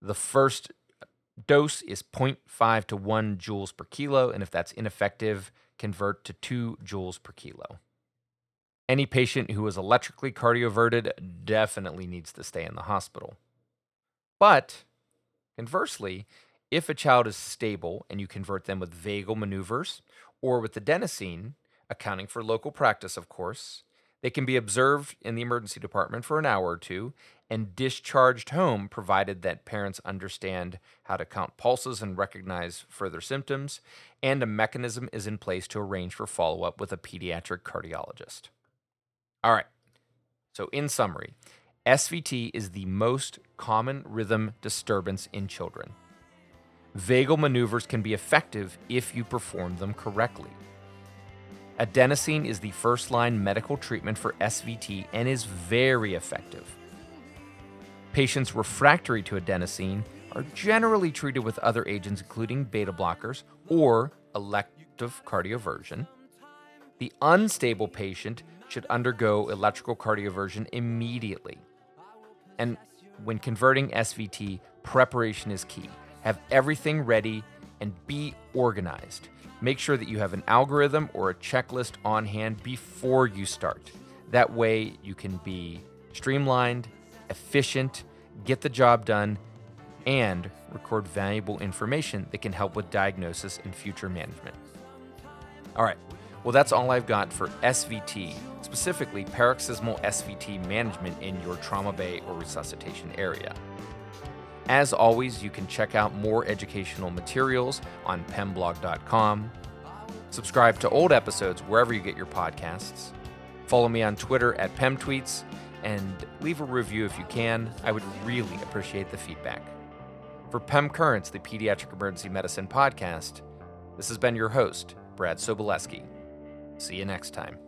The 0.00 0.14
first 0.14 0.70
uh, 1.02 1.06
dose 1.46 1.82
is 1.82 2.02
0.5 2.02 2.84
to 2.86 2.96
1 2.96 3.36
joules 3.38 3.76
per 3.76 3.84
kilo. 3.84 4.30
And 4.30 4.42
if 4.42 4.50
that's 4.50 4.72
ineffective, 4.72 5.50
convert 5.78 6.24
to 6.24 6.32
2 6.32 6.78
joules 6.84 7.22
per 7.22 7.32
kilo. 7.32 7.78
Any 8.88 9.06
patient 9.06 9.50
who 9.50 9.66
is 9.66 9.78
electrically 9.78 10.30
cardioverted 10.30 11.12
definitely 11.44 12.06
needs 12.06 12.32
to 12.34 12.44
stay 12.44 12.64
in 12.64 12.74
the 12.74 12.82
hospital. 12.82 13.34
But 14.38 14.84
conversely, 15.56 16.26
if 16.70 16.88
a 16.88 16.94
child 16.94 17.26
is 17.26 17.36
stable 17.36 18.06
and 18.10 18.20
you 18.20 18.26
convert 18.26 18.64
them 18.64 18.80
with 18.80 18.94
vagal 18.94 19.36
maneuvers 19.36 20.02
or 20.40 20.60
with 20.60 20.74
adenosine, 20.74 21.52
accounting 21.88 22.26
for 22.26 22.42
local 22.42 22.70
practice, 22.70 23.16
of 23.16 23.28
course, 23.28 23.82
they 24.22 24.30
can 24.30 24.46
be 24.46 24.56
observed 24.56 25.16
in 25.20 25.34
the 25.34 25.42
emergency 25.42 25.78
department 25.78 26.24
for 26.24 26.38
an 26.38 26.46
hour 26.46 26.70
or 26.70 26.76
two 26.78 27.12
and 27.50 27.76
discharged 27.76 28.50
home, 28.50 28.88
provided 28.88 29.42
that 29.42 29.66
parents 29.66 30.00
understand 30.04 30.78
how 31.04 31.16
to 31.16 31.26
count 31.26 31.58
pulses 31.58 32.00
and 32.00 32.16
recognize 32.16 32.86
further 32.88 33.20
symptoms, 33.20 33.80
and 34.22 34.42
a 34.42 34.46
mechanism 34.46 35.10
is 35.12 35.26
in 35.26 35.36
place 35.36 35.68
to 35.68 35.78
arrange 35.78 36.14
for 36.14 36.26
follow 36.26 36.62
up 36.62 36.80
with 36.80 36.90
a 36.90 36.96
pediatric 36.96 37.60
cardiologist. 37.60 38.48
All 39.42 39.52
right, 39.52 39.66
so 40.54 40.68
in 40.72 40.88
summary, 40.88 41.34
SVT 41.86 42.50
is 42.54 42.70
the 42.70 42.86
most 42.86 43.38
common 43.58 44.02
rhythm 44.06 44.54
disturbance 44.62 45.28
in 45.34 45.48
children. 45.48 45.92
Vagal 46.96 47.38
maneuvers 47.38 47.86
can 47.86 48.02
be 48.02 48.14
effective 48.14 48.78
if 48.88 49.14
you 49.14 49.24
perform 49.24 49.76
them 49.76 49.92
correctly. 49.94 50.50
Adenosine 51.80 52.46
is 52.46 52.60
the 52.60 52.70
first 52.70 53.10
line 53.10 53.42
medical 53.42 53.76
treatment 53.76 54.16
for 54.16 54.34
SVT 54.40 55.06
and 55.12 55.28
is 55.28 55.44
very 55.44 56.14
effective. 56.14 56.76
Patients 58.12 58.54
refractory 58.54 59.22
to 59.24 59.34
adenosine 59.34 60.04
are 60.32 60.44
generally 60.54 61.10
treated 61.10 61.40
with 61.40 61.58
other 61.58 61.84
agents, 61.88 62.20
including 62.20 62.62
beta 62.62 62.92
blockers 62.92 63.42
or 63.68 64.12
elective 64.36 65.20
cardioversion. 65.24 66.06
The 66.98 67.12
unstable 67.20 67.88
patient 67.88 68.44
should 68.68 68.86
undergo 68.86 69.48
electrical 69.48 69.96
cardioversion 69.96 70.68
immediately. 70.72 71.58
And 72.58 72.76
when 73.24 73.40
converting 73.40 73.90
SVT, 73.90 74.60
preparation 74.84 75.50
is 75.50 75.64
key. 75.64 75.90
Have 76.24 76.40
everything 76.50 77.02
ready 77.02 77.44
and 77.80 77.92
be 78.06 78.34
organized. 78.54 79.28
Make 79.60 79.78
sure 79.78 79.96
that 79.96 80.08
you 80.08 80.18
have 80.18 80.32
an 80.32 80.42
algorithm 80.48 81.10
or 81.14 81.30
a 81.30 81.34
checklist 81.34 81.92
on 82.04 82.26
hand 82.26 82.62
before 82.62 83.26
you 83.26 83.46
start. 83.46 83.92
That 84.30 84.52
way, 84.52 84.94
you 85.02 85.14
can 85.14 85.38
be 85.44 85.80
streamlined, 86.12 86.88
efficient, 87.30 88.04
get 88.44 88.62
the 88.62 88.68
job 88.68 89.04
done, 89.04 89.38
and 90.06 90.50
record 90.72 91.06
valuable 91.08 91.58
information 91.60 92.26
that 92.30 92.42
can 92.42 92.52
help 92.52 92.74
with 92.74 92.90
diagnosis 92.90 93.58
and 93.64 93.74
future 93.74 94.08
management. 94.08 94.56
All 95.76 95.84
right, 95.84 95.98
well, 96.42 96.52
that's 96.52 96.72
all 96.72 96.90
I've 96.90 97.06
got 97.06 97.32
for 97.32 97.48
SVT, 97.62 98.34
specifically 98.62 99.24
paroxysmal 99.24 99.96
SVT 99.98 100.66
management 100.66 101.20
in 101.22 101.40
your 101.42 101.56
trauma 101.56 101.92
bay 101.92 102.22
or 102.26 102.34
resuscitation 102.34 103.10
area. 103.16 103.54
As 104.68 104.92
always, 104.92 105.42
you 105.42 105.50
can 105.50 105.66
check 105.66 105.94
out 105.94 106.14
more 106.14 106.46
educational 106.46 107.10
materials 107.10 107.80
on 108.06 108.24
pemblog.com. 108.24 109.50
Subscribe 110.30 110.78
to 110.80 110.88
old 110.88 111.12
episodes 111.12 111.60
wherever 111.62 111.92
you 111.92 112.00
get 112.00 112.16
your 112.16 112.26
podcasts. 112.26 113.10
Follow 113.66 113.88
me 113.88 114.02
on 114.02 114.16
Twitter 114.16 114.54
at 114.56 114.74
PemTweets 114.76 115.44
and 115.82 116.26
leave 116.40 116.60
a 116.60 116.64
review 116.64 117.04
if 117.04 117.18
you 117.18 117.24
can. 117.26 117.70
I 117.84 117.92
would 117.92 118.02
really 118.24 118.56
appreciate 118.62 119.10
the 119.10 119.16
feedback. 119.16 119.62
For 120.50 120.60
PEM 120.60 120.90
Currents, 120.90 121.30
the 121.30 121.38
Pediatric 121.38 121.92
Emergency 121.92 122.28
Medicine 122.28 122.66
Podcast, 122.66 123.42
this 123.96 124.08
has 124.08 124.18
been 124.18 124.36
your 124.36 124.48
host, 124.48 124.94
Brad 125.16 125.38
Sobolewski. 125.38 126.02
See 126.78 126.96
you 126.96 127.04
next 127.04 127.30
time. 127.30 127.63